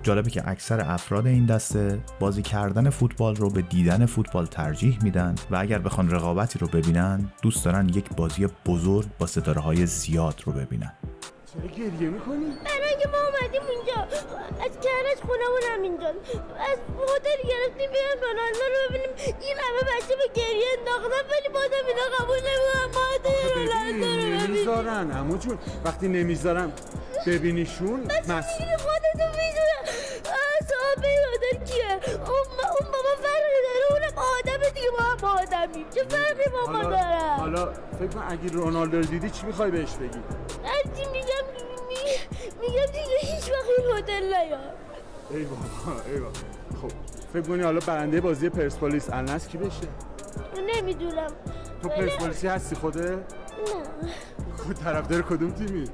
جالبه 0.04 0.30
که 0.30 0.50
اکثر 0.50 0.82
افراد 0.92 1.28
این 1.28 1.46
دسته 1.46 2.00
بازی 2.20 2.42
کردن 2.42 2.90
فوتبال 2.90 3.36
رو 3.36 3.50
به 3.50 3.62
دیدن 3.62 4.06
فوتبال 4.06 4.46
ترجیح 4.46 5.00
میدن 5.04 5.36
و 5.52 5.56
اگر 5.56 5.80
بخوان 5.80 6.10
رقابتی 6.12 6.60
رو 6.60 6.68
ببینن 6.68 7.32
دوست 7.42 7.66
دارن 7.66 7.90
یک 7.90 8.10
بازی 8.16 8.48
بزرگ 8.66 9.08
با 9.20 9.26
ستاره 9.26 9.62
های 9.62 9.86
زیاد 9.86 10.42
رو 10.46 10.54
ببینن. 10.54 10.94
چرا 11.54 11.68
گریه 11.68 12.10
می‌کنی؟ 12.10 12.58
برای 12.66 12.90
اینکه 12.90 13.08
ما 13.08 13.18
اومدیم 13.18 13.62
اینجا 13.70 14.00
از 14.66 14.72
کرج 14.86 15.18
خونمون 15.28 15.84
اینجا. 15.84 16.08
از 16.08 16.78
هتل 17.00 17.40
گرفتیم 17.50 17.92
بیان 17.92 18.18
رونالدو 18.22 18.66
رو 18.74 18.90
ببینیم. 18.90 19.10
این 19.42 19.58
همه 19.58 19.82
بچه 19.82 20.16
به 20.16 20.42
گریه 20.42 20.66
انداختن. 20.78 21.24
ولی 21.32 21.50
بازم 21.54 21.86
اینا 21.88 22.18
قبول 22.18 22.38
نمی‌کنن. 22.38 22.86
ما 22.94 23.06
رونالدو 23.56 24.06
رو 24.06 24.14
ببینیم. 24.14 24.42
نمی‌ذارن 24.42 25.12
عمو 25.12 25.38
جون. 25.38 25.58
وقتی 25.86 26.08
نمی‌ذارم 26.08 26.74
ببینیشون 27.28 28.00
مس 28.28 28.46
خودتون 28.86 29.30
می‌دونم 29.40 29.84
صاحب 30.84 31.06
هتل 31.34 31.66
کیه؟ 31.66 31.94
اون 32.18 32.88
بابا 32.92 33.14
فرقی 33.24 33.60
داره 33.66 33.86
اونم 33.92 34.18
آدم 34.40 34.70
دیگه 34.74 34.88
ما 35.00 35.06
هم 35.30 35.38
آدمیم 35.40 35.86
چه 35.90 36.04
فرقی 36.04 36.50
با 36.50 36.72
ما 36.72 36.84
داره؟ 36.84 37.36
حالا 37.40 37.74
فکر 38.00 38.08
کن 38.08 38.26
اگه 38.30 38.50
رونالدو 38.54 38.98
رو 38.98 39.04
دیدی 39.04 39.30
چی 39.30 39.46
می‌خوای 39.46 39.72
بهش 39.72 39.92
بگی؟ 39.96 40.20
هرچی 40.64 41.10
میگم 41.12 41.46
میگم 42.62 42.86
دیگه 42.86 43.18
هیچ 43.22 43.52
وقت 43.52 43.66
این 43.78 43.98
هتل 43.98 44.24
نیاد 44.26 44.74
ای 45.30 45.44
بابا 45.44 46.02
ای 46.08 46.20
بابا. 46.20 46.34
خب 46.82 46.92
فکر 47.34 47.42
کنی 47.42 47.62
حالا 47.64 47.80
برنده 47.80 48.22
بازی 48.22 48.50
پرسپولیس 48.50 49.10
الناس 49.10 49.48
کی 49.48 49.58
بشه؟ 49.58 49.88
نمی‌دونم. 50.76 51.28
تو 51.84 51.90
پرسپولیسی 51.90 52.48
هستی 52.48 52.76
خوده 52.76 53.10
نه. 53.10 53.24
خود 54.58 54.76
طرفدار 54.76 55.22
کدوم 55.22 55.52
تیمی؟ 55.52 55.86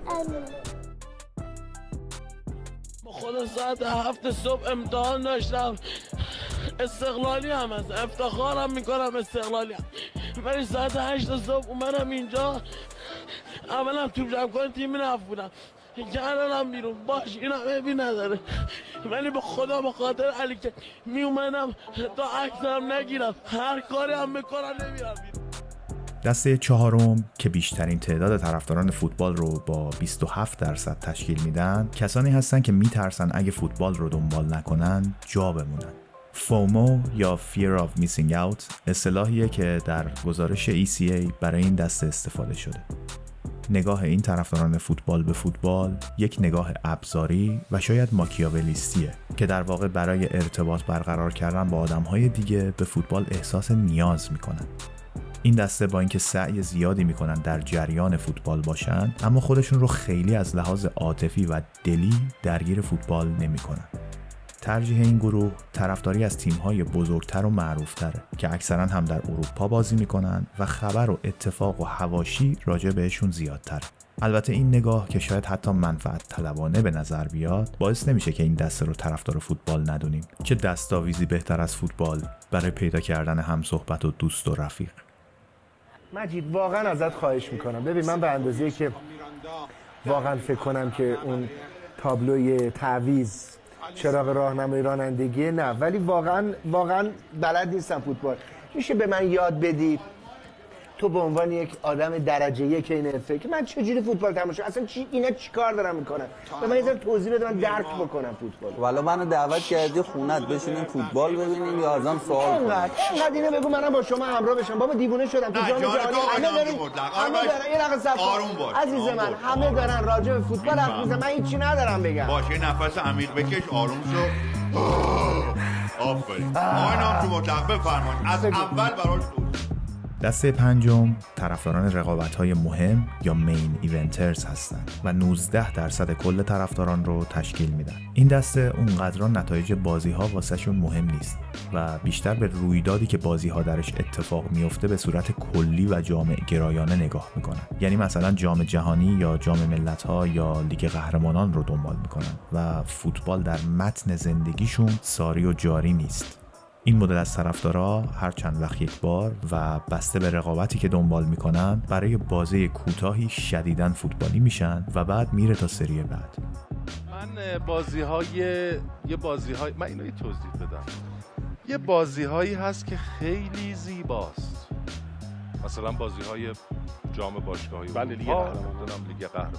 خدا 3.29 3.45
ساعت 3.45 3.81
هفت 3.81 4.31
صبح 4.31 4.71
امتحان 4.71 5.21
داشتم. 5.21 5.75
استقلالی 6.79 7.51
هم 7.51 7.73
هست. 7.73 7.91
افتخارم 7.91 8.73
می‌کنم 8.73 9.15
استقلالی 9.15 9.73
هم. 9.73 9.83
ولی 10.45 10.65
ساعت 10.65 10.95
هشت 10.95 11.37
صبح 11.37 11.69
اومدم 11.69 12.09
اینجا. 12.09 12.61
اولا 13.69 14.07
توپ 14.07 14.31
جمع 14.31 14.67
تیم 14.67 14.95
نفت 14.95 15.25
بودم. 15.25 15.51
کردنم 16.13 16.71
بیرون. 16.71 17.05
باش 17.05 17.37
این 17.37 17.51
همه 17.51 17.93
نداره. 17.93 18.39
ولی 19.05 19.29
به 19.29 19.41
خدا 19.41 19.81
به 19.81 19.91
خاطر 19.91 20.31
علی 20.31 20.55
که 20.55 20.73
می 21.05 21.21
اومدم 21.21 21.75
تا 22.17 22.23
عکسم 22.23 22.91
نگیرم. 22.91 23.35
هر 23.45 23.79
کاری 23.79 24.13
هم 24.13 24.33
بکنم 24.33 24.75
نمیرم 24.81 25.15
بیرون. 25.15 25.38
دسته 26.23 26.57
چهارم 26.57 27.25
که 27.37 27.49
بیشترین 27.49 27.99
تعداد 27.99 28.37
طرفداران 28.37 28.91
فوتبال 28.91 29.35
رو 29.35 29.63
با 29.65 29.89
27 29.89 30.59
درصد 30.59 30.99
تشکیل 30.99 31.41
میدن 31.43 31.89
کسانی 31.95 32.29
هستند 32.29 32.63
که 32.63 32.71
میترسن 32.71 33.29
اگه 33.33 33.51
فوتبال 33.51 33.95
رو 33.95 34.09
دنبال 34.09 34.53
نکنن 34.53 35.15
جا 35.27 35.51
بمونن. 35.51 35.93
فومو 36.33 36.99
یا 37.15 37.39
Fear 37.53 37.79
of 37.81 38.01
Missing 38.01 38.31
Out 38.31 38.63
اصطلاحیه 38.87 39.49
که 39.49 39.81
در 39.85 40.05
گزارش 40.25 40.69
ECA 40.69 41.31
برای 41.41 41.63
این 41.63 41.75
دسته 41.75 42.07
استفاده 42.07 42.53
شده. 42.53 42.83
نگاه 43.69 44.03
این 44.03 44.21
طرفداران 44.21 44.77
فوتبال 44.77 45.23
به 45.23 45.33
فوتبال 45.33 45.97
یک 46.17 46.37
نگاه 46.39 46.71
ابزاری 46.83 47.61
و 47.71 47.79
شاید 47.79 48.09
ماکیاولیستیه 48.11 49.11
که 49.37 49.45
در 49.45 49.61
واقع 49.61 49.87
برای 49.87 50.35
ارتباط 50.35 50.83
برقرار 50.83 51.33
کردن 51.33 51.63
با 51.63 51.77
آدمهای 51.77 52.29
دیگه 52.29 52.73
به 52.77 52.85
فوتبال 52.85 53.25
احساس 53.31 53.71
نیاز 53.71 54.31
می‌کنن. 54.31 54.65
این 55.43 55.55
دسته 55.55 55.87
با 55.87 55.99
اینکه 55.99 56.19
سعی 56.19 56.61
زیادی 56.61 57.03
می‌کنن 57.03 57.33
در 57.33 57.59
جریان 57.61 58.17
فوتبال 58.17 58.61
باشن 58.61 59.15
اما 59.23 59.39
خودشون 59.39 59.79
رو 59.79 59.87
خیلی 59.87 60.35
از 60.35 60.55
لحاظ 60.55 60.85
عاطفی 60.85 61.45
و 61.45 61.61
دلی 61.83 62.13
درگیر 62.43 62.81
فوتبال 62.81 63.27
نمی‌کنن. 63.27 63.87
ترجیح 64.61 65.01
این 65.01 65.17
گروه 65.17 65.51
طرفداری 65.73 66.23
از 66.23 66.37
تیم‌های 66.37 66.83
بزرگتر 66.83 67.45
و 67.45 67.49
معروفتره 67.49 68.23
که 68.37 68.53
اکثرا 68.53 68.85
هم 68.85 69.05
در 69.05 69.21
اروپا 69.31 69.67
بازی 69.67 69.95
می‌کنن 69.95 70.47
و 70.59 70.65
خبر 70.65 71.09
و 71.09 71.19
اتفاق 71.23 71.81
و 71.81 71.83
هواشی 71.83 72.57
راجع 72.65 72.89
بهشون 72.89 73.31
زیادتره 73.31 73.87
البته 74.21 74.53
این 74.53 74.67
نگاه 74.67 75.07
که 75.07 75.19
شاید 75.19 75.45
حتی 75.45 75.71
منفعت 75.71 76.27
طلبانه 76.27 76.81
به 76.81 76.91
نظر 76.91 77.27
بیاد 77.27 77.75
باعث 77.79 78.07
نمیشه 78.07 78.31
که 78.31 78.43
این 78.43 78.53
دسته 78.53 78.85
رو 78.85 78.93
طرفدار 78.93 79.37
فوتبال 79.37 79.91
ندونیم. 79.91 80.23
چه 80.43 80.55
دستاویزی 80.55 81.25
بهتر 81.25 81.61
از 81.61 81.75
فوتبال 81.75 82.21
برای 82.51 82.71
پیدا 82.71 82.99
کردن 82.99 83.39
هم 83.39 83.63
صحبت 83.63 84.05
و 84.05 84.11
دوست 84.11 84.47
و 84.47 84.55
رفیق. 84.55 84.91
مجید 86.13 86.51
واقعا 86.51 86.89
ازت 86.89 87.13
خواهش 87.13 87.53
می‌کنم. 87.53 87.83
ببین 87.83 88.05
من 88.05 88.19
به 88.19 88.29
اندازه 88.29 88.71
که 88.71 88.91
واقعا 90.05 90.35
فکر 90.35 90.55
کنم 90.55 90.91
که 90.91 91.17
اون 91.23 91.49
تابلوی 91.97 92.71
تعویز 92.71 93.57
چراغ 93.95 94.29
راهنمای 94.29 94.81
رانندگی 94.81 95.51
نه. 95.51 95.69
ولی 95.69 95.97
واقعا 95.97 96.53
واقعا 96.65 97.09
بلد 97.41 97.73
نیستم 97.73 97.99
فوتبال. 97.99 98.37
میشه 98.75 98.93
به 98.93 99.07
من 99.07 99.31
یاد 99.31 99.59
بدی؟ 99.59 99.99
تو 100.99 101.09
به 101.09 101.19
عنوان 101.19 101.51
یک 101.51 101.71
آدم 101.81 102.17
درجه 102.17 102.65
یک 102.65 102.91
این 102.91 103.19
فکر 103.19 103.49
من 103.49 103.65
چجوری 103.65 104.01
فوتبال 104.01 104.33
تماشا 104.33 104.63
اصلا 104.63 104.85
چی 104.85 105.07
اینا 105.11 105.31
چیکار 105.31 105.73
دارن 105.73 105.95
می‌کنن؟ 105.95 106.25
به 106.61 106.67
من 106.67 106.75
یه 106.75 106.95
توضیح 106.95 107.33
بده 107.33 107.45
من 107.45 107.53
درک 107.53 107.85
بکنم 107.85 108.37
فوتبال. 108.39 108.73
والا 108.77 109.01
منو 109.01 109.25
دعوت 109.25 109.61
کردی 109.61 110.01
خونت 110.01 110.41
بشینیم 110.41 110.83
فوتبال 110.83 111.35
ببینیم 111.35 111.79
یا 111.79 111.95
ازم 111.95 112.21
سوال 112.27 112.45
کنیم 112.45 112.59
اینقدر. 112.59 113.33
اینو 113.33 113.51
بگو 113.51 113.69
منم 113.69 113.93
با 113.93 114.01
شما 114.01 114.25
همراه 114.25 114.55
بشم. 114.55 114.79
بابا 114.79 114.93
دیوونه 114.93 115.25
شدم. 115.25 115.51
تو 115.51 115.59
جام 115.69 115.79
جهانی 115.79 116.45
همه 116.45 116.63
دارن 116.63 116.67
همه 117.13 117.47
دارن 117.47 117.71
یه 117.71 117.77
لحظه 117.77 117.99
صبر 117.99 118.19
آروم 118.19 118.53
باش. 118.59 118.75
عزیز 118.75 119.01
من 119.01 119.33
همه 119.33 119.71
دارن 119.71 120.03
راجع 120.03 120.33
به 120.33 120.39
فوتبال 120.39 120.79
حرف 120.79 120.99
می‌زنن. 121.03 121.19
من 121.19 121.27
هیچی 121.27 121.57
ندارم 121.57 122.03
بگم. 122.03 122.27
باشه 122.27 122.57
نفس 122.57 122.97
عمیق 122.97 123.33
بکش 123.33 123.63
آروم 123.71 124.01
شو. 124.11 124.79
آفرین. 125.99 126.57
آقای 126.57 127.21
تو 127.21 127.35
مطلق 127.35 127.63
بفرمایید. 127.63 128.21
از 128.27 128.45
اول 128.45 128.89
براش 128.89 129.23
دسته 130.21 130.51
پنجم 130.51 131.15
طرفداران 131.35 131.91
رقابت 131.91 132.35
های 132.35 132.53
مهم 132.53 133.07
یا 133.23 133.33
مین 133.33 133.77
ایونترز 133.81 134.45
هستند 134.45 134.91
و 135.03 135.13
19 135.13 135.71
درصد 135.71 136.13
کل 136.13 136.43
طرفداران 136.43 137.05
رو 137.05 137.25
تشکیل 137.25 137.69
میدن. 137.69 137.93
این 138.13 138.27
دسته 138.27 138.73
اونقدران 138.77 139.37
نتایج 139.37 139.73
بازی 139.73 140.11
ها 140.11 140.27
واسه 140.27 140.57
شون 140.57 140.75
مهم 140.75 141.11
نیست 141.11 141.37
و 141.73 141.99
بیشتر 141.99 142.33
به 142.33 142.47
رویدادی 142.47 143.07
که 143.07 143.17
بازی 143.17 143.49
ها 143.49 143.61
درش 143.61 143.93
اتفاق 143.99 144.51
میفته 144.51 144.87
به 144.87 144.97
صورت 144.97 145.31
کلی 145.31 145.85
و 145.85 146.01
جامع 146.01 146.35
گرایانه 146.47 146.95
نگاه 146.95 147.27
می‌کنن. 147.35 147.61
یعنی 147.81 147.95
مثلا 147.95 148.31
جام 148.31 148.63
جهانی 148.63 149.17
یا 149.19 149.37
جام 149.37 149.59
ملت 149.59 150.01
ها 150.01 150.27
یا 150.27 150.61
لیگ 150.61 150.87
قهرمانان 150.87 151.53
رو 151.53 151.63
دنبال 151.63 151.95
می‌کنن 151.95 152.39
و 152.53 152.83
فوتبال 152.83 153.43
در 153.43 153.61
متن 153.61 154.15
زندگیشون 154.15 154.89
ساری 155.01 155.45
و 155.45 155.53
جاری 155.53 155.93
نیست. 155.93 156.38
این 156.83 156.97
مدل 156.97 157.17
از 157.17 157.35
طرفدارا 157.35 158.01
هر 158.01 158.31
چند 158.31 158.61
وقت 158.61 158.81
یک 158.81 158.99
بار 159.01 159.35
و 159.51 159.79
بسته 159.79 160.19
به 160.19 160.29
رقابتی 160.31 160.79
که 160.79 160.87
دنبال 160.87 161.25
می‌کنن 161.25 161.81
برای 161.89 162.17
بازی 162.17 162.67
کوتاهی 162.67 163.29
شدیدن 163.29 163.93
فوتبالی 163.93 164.39
میشن 164.39 164.85
و 164.95 165.05
بعد 165.05 165.33
میره 165.33 165.55
تا 165.55 165.67
سری 165.67 166.03
بعد. 166.03 166.37
من 167.11 167.65
بازی 167.65 168.01
های 168.01 168.25
یه 169.07 169.15
بازی 169.21 169.53
های 169.53 169.73
من 169.77 169.87
اینو 169.87 170.05
یه 170.05 170.11
توضیح 170.11 170.51
بدم. 170.51 170.83
یه 171.67 171.77
بازی 171.77 172.23
هایی 172.23 172.53
هست 172.53 172.85
که 172.85 172.97
خیلی 172.97 173.73
زیباست. 173.75 174.67
مثلا 175.65 175.91
بازی 175.91 176.21
های 176.29 176.53
جام 177.13 177.33
باشگاهی 177.33 177.91
بله 177.91 178.15
لیگ. 178.15 178.29
نمی‌دونم 178.29 179.07
لیگ 179.07 179.27
قهرمان 179.27 179.53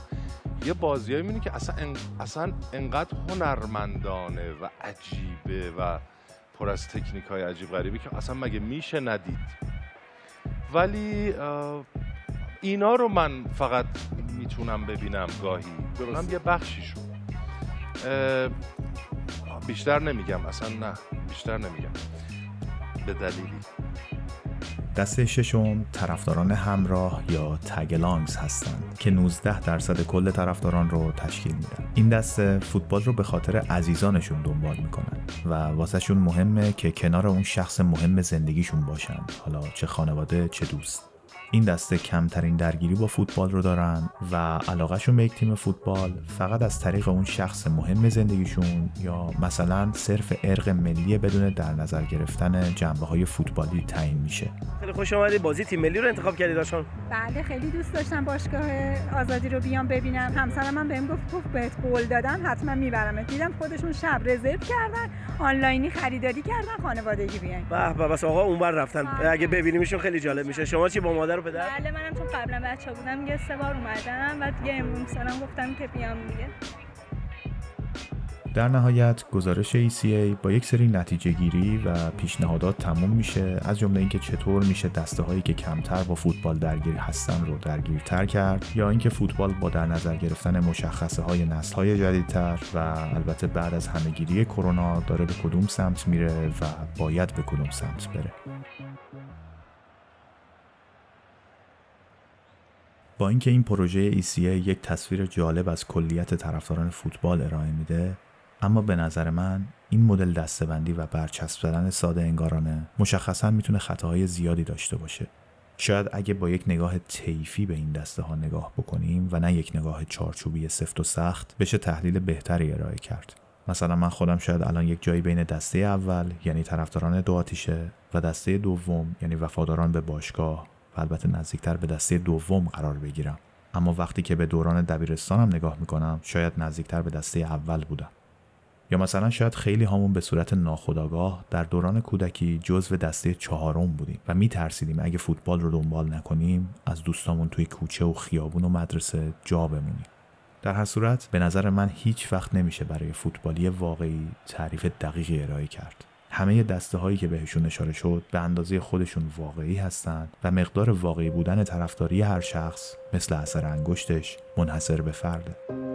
یه 0.67 0.73
بازیایی 0.73 1.23
می‌بینی 1.23 1.41
که 1.41 1.55
اصلا 1.55 1.75
ان- 1.79 1.97
اصلا 2.21 2.53
انقدر 2.73 3.17
هنرمندانه 3.29 4.51
و 4.53 4.69
عجیبه 4.81 5.73
و 5.79 5.99
پر 6.61 6.71
از 6.71 6.89
تکنیک 6.89 7.25
های 7.25 7.43
عجیب 7.43 7.71
غریبی 7.71 7.99
که 7.99 8.17
اصلا 8.17 8.35
مگه 8.35 8.59
میشه 8.59 9.01
ندید. 9.01 9.39
ولی 10.73 11.35
اینا 12.61 12.95
رو 12.95 13.09
من 13.09 13.45
فقط 13.45 13.87
می‌تونم 14.39 14.87
ببینم 14.87 15.27
گاهی. 15.43 15.65
اونم 15.99 16.31
یه 16.31 16.39
بخشیشون. 16.39 17.03
بیشتر 19.67 19.99
نمیگم 19.99 20.47
اصلا 20.47 20.69
نه 20.69 20.93
بیشتر 21.29 21.59
نمیگم. 21.59 21.93
به 23.07 23.13
دلیلی. 23.13 23.61
دسته 24.97 25.27
ششم 25.27 25.85
طرفداران 25.93 26.53
همراه 26.53 27.23
یا 27.29 27.57
تگلانگز 27.57 28.37
هستند 28.37 28.97
که 28.99 29.11
19 29.11 29.61
درصد 29.61 30.03
کل 30.03 30.31
طرفداران 30.31 30.91
رو 30.91 31.13
تشکیل 31.13 31.55
میدن. 31.55 31.85
این 31.95 32.09
دسته 32.09 32.59
فوتبال 32.59 33.03
رو 33.03 33.13
به 33.13 33.23
خاطر 33.23 33.57
عزیزانشون 33.57 34.43
دنبال 34.43 34.77
می‌کنن 34.77 35.19
و 35.45 35.55
واسهشون 35.55 36.19
مهمه 36.19 36.73
که 36.73 36.91
کنار 36.91 37.27
اون 37.27 37.43
شخص 37.43 37.81
مهم 37.81 38.23
زندگیشون 38.23 38.81
باشن. 38.81 39.21
حالا 39.45 39.61
چه 39.75 39.87
خانواده 39.87 40.49
چه 40.49 40.67
دوست. 40.67 41.10
این 41.53 41.65
دسته 41.65 41.99
کمترین 41.99 42.57
درگیری 42.57 42.95
با 42.95 43.07
فوتبال 43.07 43.51
رو 43.51 43.63
دارن 43.63 44.11
و 44.33 44.37
علاقهشون 44.69 45.17
به 45.17 45.25
یک 45.25 45.35
تیم 45.35 45.55
فوتبال 45.55 46.13
فقط 46.39 46.63
از 46.63 46.81
طریق 46.81 47.09
اون 47.09 47.25
شخص 47.25 47.67
مهم 47.67 48.09
زندگیشون 48.09 48.91
یا 49.01 49.31
مثلا 49.43 49.93
صرف 49.93 50.33
ارق 50.43 50.69
ملی 50.69 51.19
بدون 51.19 51.49
در 51.49 51.73
نظر 51.73 52.03
گرفتن 52.03 52.75
جنبه 52.75 53.07
های 53.07 53.25
فوتبالی 53.25 53.85
تعیین 53.89 54.19
میشه. 54.19 54.51
خیلی 54.81 54.93
خوش 54.93 55.13
آمدی 55.13 55.39
بازی 55.39 55.65
تیم 55.65 55.81
ملی 55.81 55.99
رو 55.99 56.09
انتخاب 56.09 56.37
کردی 56.37 56.55
داشتم. 56.55 56.87
بله 57.11 57.43
خیلی 57.43 57.71
دوست 57.71 57.93
داشتم 57.93 58.25
باشگاه 58.25 58.71
آزادی 59.21 59.49
رو 59.49 59.61
بیام 59.61 59.89
ببینم. 59.89 60.33
همسرم 60.37 60.79
هم 60.79 60.89
بهم 60.89 61.07
گفت 61.07 61.33
گفت 61.35 61.49
بهت 61.53 61.73
قول 61.83 62.05
دادم 62.05 62.41
حتما 62.45 62.75
می‌برم 62.75 63.23
دیدم 63.23 63.53
خودشون 63.59 63.93
شب 63.93 64.21
رزرو 64.25 64.59
کردن 64.59 65.11
آنلاینی 65.39 65.91
خریداری 65.91 66.43
کردن 66.43 66.83
خانوادگی 66.83 67.39
بیاین. 67.39 67.65
به 67.71 67.93
به 67.93 68.09
بس 68.09 68.25
آقا 68.25 68.43
اونور 68.43 68.71
رفتن. 68.71 69.07
اگه 69.31 69.47
ببینیمشون 69.47 69.99
خیلی 69.99 70.21
جالب 70.21 70.47
میشه. 70.47 70.65
شما 70.65 70.89
چی 70.89 71.01
با 71.01 71.13
مادر 71.13 71.40
و 71.41 71.43
پدر 71.43 71.79
بله 71.79 71.91
منم 71.91 72.15
چون 72.15 72.27
قبلا 72.35 72.61
بچه 72.65 72.93
بودم 72.93 73.27
یه 73.27 73.41
سه 73.49 73.57
بار 73.57 73.75
اومدم 73.75 74.37
و 74.41 74.51
دیگه 74.51 74.75
امروز 74.75 75.09
سالم 75.15 75.41
گفتم 75.41 75.75
که 75.75 75.87
بیام 75.87 76.27
دیگه. 76.27 76.47
در 78.55 78.69
نهایت 78.69 79.25
گزارش 79.33 79.77
ECA 79.77 80.37
با 80.43 80.53
یک 80.53 80.65
سری 80.65 80.89
نتیجه 80.89 81.33
گیری 81.33 81.77
و 81.79 82.11
پیشنهادات 82.11 82.79
تموم 82.79 83.11
میشه. 83.11 83.61
از 83.65 83.79
جمله 83.79 84.01
اینکه 84.01 84.19
چطور 84.19 84.65
میشه 84.65 84.89
دسته 84.89 85.23
هایی 85.23 85.43
که 85.43 85.53
کمتر 85.53 86.03
با 86.03 86.15
فوتبال 86.15 86.59
درگیر 86.59 86.95
هستن 86.95 87.47
رو 87.47 87.59
درگیرتر 87.59 88.27
کرد 88.27 88.67
یا 88.75 88.91
اینکه 88.91 89.09
فوتبال 89.09 89.53
با 89.53 89.69
در 89.69 89.87
نظر 89.87 90.17
گرفتن 90.17 90.61
مشخصه 90.61 91.23
های 91.23 91.45
نسل 91.45 91.75
های 91.75 91.99
جدیدتر 91.99 92.59
و 92.75 92.79
البته 93.15 93.47
بعد 93.47 93.75
از 93.75 93.89
همهگیری 93.89 94.45
کرونا 94.45 95.01
داره 95.01 95.25
به 95.25 95.33
کدوم 95.33 95.67
سمت 95.67 96.09
میره 96.09 96.49
و 96.49 96.67
باید 96.99 97.35
به 97.35 97.43
کدوم 97.43 97.71
سمت 97.71 98.09
بره. 98.09 98.33
با 103.21 103.29
اینکه 103.29 103.51
این 103.51 103.63
پروژه 103.63 104.13
ECA 104.13 104.39
یک 104.39 104.81
تصویر 104.83 105.27
جالب 105.27 105.69
از 105.69 105.87
کلیت 105.87 106.35
طرفداران 106.35 106.91
فوتبال 106.91 107.43
ارائه 107.43 107.71
میده 107.71 108.17
اما 108.63 108.83
به 108.83 108.97
نظر 108.97 109.31
من 109.31 109.65
این 109.91 110.05
مدل 110.05 110.33
دستبندی 110.33 110.93
و 110.93 111.07
برچسب 111.07 111.63
زدن 111.63 111.91
ساده 111.91 112.23
انگارانه 112.23 112.87
مشخصا 112.99 113.51
می‌تونه 113.51 113.79
خطاهای 113.79 114.27
زیادی 114.27 114.65
داشته 114.65 114.97
باشه. 114.97 115.27
شاید 115.77 116.09
اگه 116.13 116.35
با 116.35 116.51
یک 116.51 116.63
نگاه 116.67 116.99
طیفی 116.99 117.67
به 117.67 117.75
این 117.75 117.93
دسته 117.93 118.23
ها 118.23 118.35
نگاه 118.35 118.73
بکنیم 118.79 119.29
و 119.33 119.41
نه 119.41 119.53
یک 119.53 119.73
نگاه 119.75 120.05
چارچوبی 120.05 120.69
سفت 120.69 121.01
و 121.01 121.03
سخت 121.03 121.57
بشه 121.59 121.79
تحلیل 121.79 122.19
بهتری 122.19 122.73
ارائه 122.73 122.97
کرد. 122.97 123.35
مثلا 123.69 123.97
من 123.97 124.09
خودم 124.09 124.39
شاید 124.39 124.63
الان 124.63 124.89
یک 124.89 125.03
جایی 125.03 125.21
بین 125.21 125.43
دسته 125.43 125.79
اول 125.79 126.33
یعنی 126.45 126.63
طرفداران 126.63 127.21
دو 127.21 127.35
آتیشه 127.35 127.91
و 128.15 128.21
دسته 128.21 128.59
دوم 128.59 129.17
یعنی 129.23 129.35
وفاداران 129.35 129.93
به 129.93 130.01
باشگاه 130.01 130.80
و 130.97 131.01
البته 131.01 131.29
نزدیکتر 131.29 131.77
به 131.77 131.87
دسته 131.87 132.19
دوم 132.19 132.69
قرار 132.69 132.95
بگیرم. 132.95 133.39
اما 133.75 133.95
وقتی 133.99 134.23
که 134.23 134.35
به 134.35 134.47
دوران 134.47 134.83
دبیرستانم 134.83 135.49
نگاه 135.57 135.77
می‌کنم 135.81 136.21
شاید 136.23 136.53
نزدیکتر 136.59 137.03
به 137.03 137.11
دسته 137.11 137.41
اول 137.41 137.85
بودم. 137.85 138.09
یا 138.91 138.99
مثلا 138.99 139.31
شاید 139.31 139.55
خیلی 139.55 139.85
همون 139.85 140.13
به 140.13 140.21
صورت 140.21 140.53
ناخودآگاه 140.53 141.45
در 141.51 141.65
دوران 141.65 142.01
کودکی 142.01 142.61
جزو 142.65 142.97
دسته 142.97 143.35
چهارم 143.35 143.87
بودیم 143.87 144.19
و 144.29 144.35
میترسیدیم 144.35 145.01
اگه 145.01 145.19
فوتبال 145.19 145.61
رو 145.61 145.71
دنبال 145.71 146.15
نکنیم 146.15 146.75
از 146.87 147.03
دوستامون 147.03 147.49
توی 147.49 147.67
کوچه 147.67 148.05
و 148.05 148.13
خیابون 148.13 148.65
و 148.65 148.69
مدرسه 148.69 149.33
جا 149.45 149.69
بمونیم. 149.69 150.05
در 150.63 150.73
هر 150.73 150.85
صورت 150.85 151.29
به 151.31 151.39
نظر 151.39 151.71
من 151.71 151.91
هیچ 151.95 152.33
وقت 152.33 152.55
نمیشه 152.55 152.85
برای 152.85 153.13
فوتبالی 153.13 153.69
واقعی 153.69 154.29
تعریف 154.47 154.87
دقیقی 155.01 155.43
ارائه 155.43 155.67
کرد. 155.67 156.05
همه 156.31 156.63
دسته 156.63 156.99
هایی 156.99 157.17
که 157.17 157.29
بهشون 157.29 157.67
اشاره 157.67 157.93
شد 157.93 158.23
به 158.33 158.39
اندازه 158.39 158.81
خودشون 158.81 159.23
واقعی 159.39 159.77
هستند 159.77 160.37
و 160.45 160.51
مقدار 160.51 160.91
واقعی 160.91 161.31
بودن 161.31 161.65
طرفداری 161.65 162.23
هر 162.23 162.41
شخص 162.41 162.95
مثل 163.13 163.35
اثر 163.35 163.67
انگشتش 163.67 164.39
منحصر 164.57 165.01
به 165.03 165.13
فرده. 165.13 165.90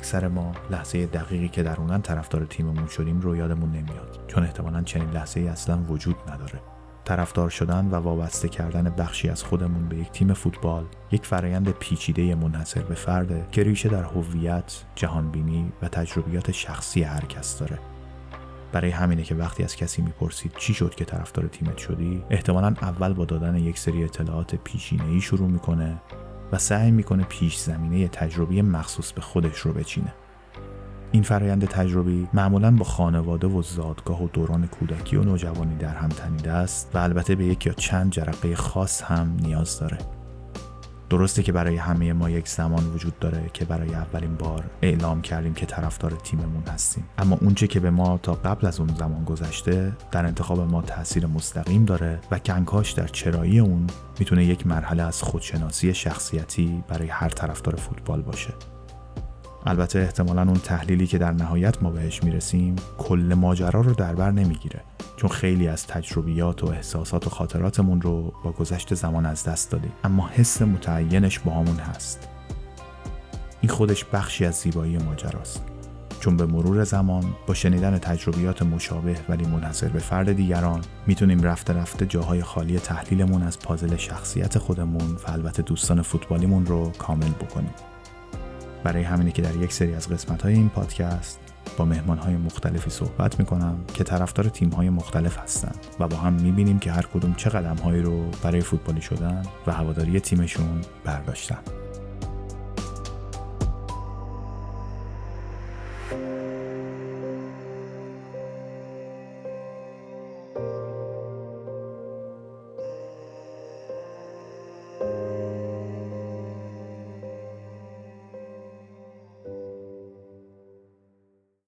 اکثر 0.00 0.28
ما 0.28 0.52
لحظه 0.70 1.06
دقیقی 1.06 1.48
که 1.48 1.62
درونن 1.62 2.02
طرفدار 2.02 2.44
تیممون 2.44 2.86
شدیم 2.86 3.20
رو 3.20 3.36
یادمون 3.36 3.70
نمیاد 3.70 4.24
چون 4.28 4.42
احتمالا 4.42 4.82
چنین 4.82 5.10
لحظه 5.10 5.40
ای 5.40 5.48
اصلا 5.48 5.82
وجود 5.88 6.16
نداره. 6.30 6.60
طرفدار 7.04 7.50
شدن 7.50 7.86
و 7.86 7.94
وابسته 7.94 8.48
کردن 8.48 8.82
بخشی 8.82 9.28
از 9.28 9.42
خودمون 9.42 9.88
به 9.88 9.96
یک 9.96 10.10
تیم 10.10 10.32
فوتبال 10.32 10.84
یک 11.12 11.26
فرایند 11.26 11.70
پیچیده 11.70 12.34
منحصر 12.34 12.82
به 12.82 12.94
فرده 12.94 13.46
که 13.52 13.62
ریشه 13.62 13.88
در 13.88 14.02
هویت، 14.02 14.84
جهانبینی 14.94 15.72
و 15.82 15.88
تجربیات 15.88 16.50
شخصی 16.50 17.02
هر 17.02 17.24
کس 17.24 17.58
داره. 17.58 17.78
برای 18.72 18.90
همینه 18.90 19.22
که 19.22 19.34
وقتی 19.34 19.64
از 19.64 19.76
کسی 19.76 20.02
می‌پرسید 20.02 20.52
چی 20.58 20.74
شد 20.74 20.94
که 20.94 21.04
طرفدار 21.04 21.46
تیمت 21.46 21.78
شدی 21.78 22.22
احتمالا 22.30 22.74
اول 22.82 23.12
با 23.12 23.24
دادن 23.24 23.56
یک 23.56 23.78
سری 23.78 24.04
اطلاعات 24.04 24.54
پیشینه‌ای 24.54 25.20
شروع 25.20 25.48
می‌کنه. 25.48 26.00
و 26.52 26.58
سعی 26.58 26.90
می‌کنه 26.90 27.24
پیش 27.24 27.56
زمینه 27.56 28.08
تجربی 28.08 28.62
مخصوص 28.62 29.12
به 29.12 29.20
خودش 29.20 29.58
رو 29.58 29.72
بچینه. 29.72 30.14
این 31.12 31.22
فرایند 31.22 31.64
تجربی 31.64 32.28
معمولا 32.32 32.70
با 32.76 32.84
خانواده 32.84 33.46
و 33.46 33.62
زادگاه 33.62 34.24
و 34.24 34.28
دوران 34.28 34.66
کودکی 34.66 35.16
و 35.16 35.22
نوجوانی 35.22 35.76
در 35.76 35.94
هم 35.94 36.08
تنیده 36.08 36.52
است 36.52 36.90
و 36.94 36.98
البته 36.98 37.34
به 37.34 37.44
یک 37.44 37.66
یا 37.66 37.72
چند 37.72 38.12
جرقه 38.12 38.56
خاص 38.56 39.02
هم 39.02 39.36
نیاز 39.42 39.80
داره. 39.80 39.98
درسته 41.10 41.42
که 41.42 41.52
برای 41.52 41.76
همه 41.76 42.12
ما 42.12 42.30
یک 42.30 42.48
زمان 42.48 42.86
وجود 42.86 43.18
داره 43.18 43.50
که 43.52 43.64
برای 43.64 43.94
اولین 43.94 44.34
بار 44.34 44.64
اعلام 44.82 45.22
کردیم 45.22 45.54
که 45.54 45.66
طرفدار 45.66 46.10
تیممون 46.10 46.62
هستیم. 46.68 47.04
اما 47.18 47.38
اونچه 47.40 47.66
که 47.66 47.80
به 47.80 47.90
ما 47.90 48.18
تا 48.18 48.34
قبل 48.34 48.66
از 48.66 48.80
اون 48.80 48.88
زمان 48.98 49.24
گذشته 49.24 49.92
در 50.12 50.26
انتخاب 50.26 50.60
ما 50.60 50.82
تاثیر 50.82 51.26
مستقیم 51.26 51.84
داره 51.84 52.20
و 52.30 52.38
کنکاش 52.38 52.92
در 52.92 53.06
چرایی 53.06 53.58
اون 53.58 53.86
می‌تونه 54.18 54.44
یک 54.44 54.66
مرحله 54.66 55.02
از 55.02 55.22
خودشناسی 55.22 55.94
شخصیتی 55.94 56.84
برای 56.88 57.08
هر 57.08 57.28
طرفدار 57.28 57.74
فوتبال 57.74 58.22
باشه. 58.22 58.54
البته 59.66 59.98
احتمالا 59.98 60.42
اون 60.42 60.54
تحلیلی 60.54 61.06
که 61.06 61.18
در 61.18 61.32
نهایت 61.32 61.82
ما 61.82 61.90
بهش 61.90 62.22
می‌رسیم 62.22 62.76
کل 62.98 63.34
ماجرا 63.36 63.80
رو 63.80 63.94
در 63.94 64.14
بر 64.14 64.30
نمی‌گیره. 64.30 64.80
چون 65.16 65.30
خیلی 65.30 65.68
از 65.68 65.86
تجربیات 65.86 66.64
و 66.64 66.66
احساسات 66.66 67.26
و 67.26 67.30
خاطراتمون 67.30 68.00
رو 68.00 68.32
با 68.44 68.52
گذشت 68.52 68.94
زمان 68.94 69.26
از 69.26 69.44
دست 69.44 69.70
دادیم. 69.70 69.92
اما 70.04 70.28
حس 70.28 70.62
متعینش 70.62 71.38
با 71.38 71.52
همون 71.52 71.76
هست. 71.76 72.28
این 73.60 73.72
خودش 73.72 74.04
بخشی 74.04 74.44
از 74.44 74.54
زیبایی 74.54 74.98
ماجراست. 74.98 75.64
چون 76.20 76.36
به 76.36 76.46
مرور 76.46 76.84
زمان 76.84 77.24
با 77.46 77.54
شنیدن 77.54 77.98
تجربیات 77.98 78.62
مشابه 78.62 79.16
ولی 79.28 79.46
منحصر 79.46 79.88
به 79.88 79.98
فرد 79.98 80.32
دیگران 80.32 80.80
می‌تونیم 81.06 81.42
رفته 81.42 81.72
رفته 81.72 82.06
جاهای 82.06 82.42
خالی 82.42 82.78
تحلیلمون 82.78 83.42
از 83.42 83.58
پازل 83.58 83.96
شخصیت 83.96 84.58
خودمون 84.58 85.16
و 85.26 85.30
البته 85.30 85.62
دوستان 85.62 86.02
فوتبالیمون 86.02 86.66
رو 86.66 86.90
کامل 86.98 87.30
بکنیم. 87.30 87.74
برای 88.84 89.02
همینه 89.02 89.32
که 89.32 89.42
در 89.42 89.56
یک 89.56 89.72
سری 89.72 89.94
از 89.94 90.08
قسمت 90.08 90.42
های 90.42 90.54
این 90.54 90.68
پادکست 90.68 91.40
با 91.76 91.84
مهمانهای 91.84 92.36
مختلفی 92.36 92.90
صحبت 92.90 93.38
می‌کنم 93.38 93.84
که 93.94 94.04
طرفدار 94.04 94.48
تیمهای 94.48 94.90
مختلف 94.90 95.38
هستن 95.38 95.72
و 96.00 96.08
با 96.08 96.16
هم 96.16 96.32
می‌بینیم 96.32 96.78
که 96.78 96.92
هر 96.92 97.06
کدوم 97.14 97.34
چه 97.34 97.50
قدمهایی 97.50 98.02
رو 98.02 98.30
برای 98.42 98.60
فوتبالی 98.60 99.00
شدن 99.00 99.42
و 99.66 99.72
هواداری 99.72 100.20
تیمشون 100.20 100.80
برداشتن. 101.04 101.79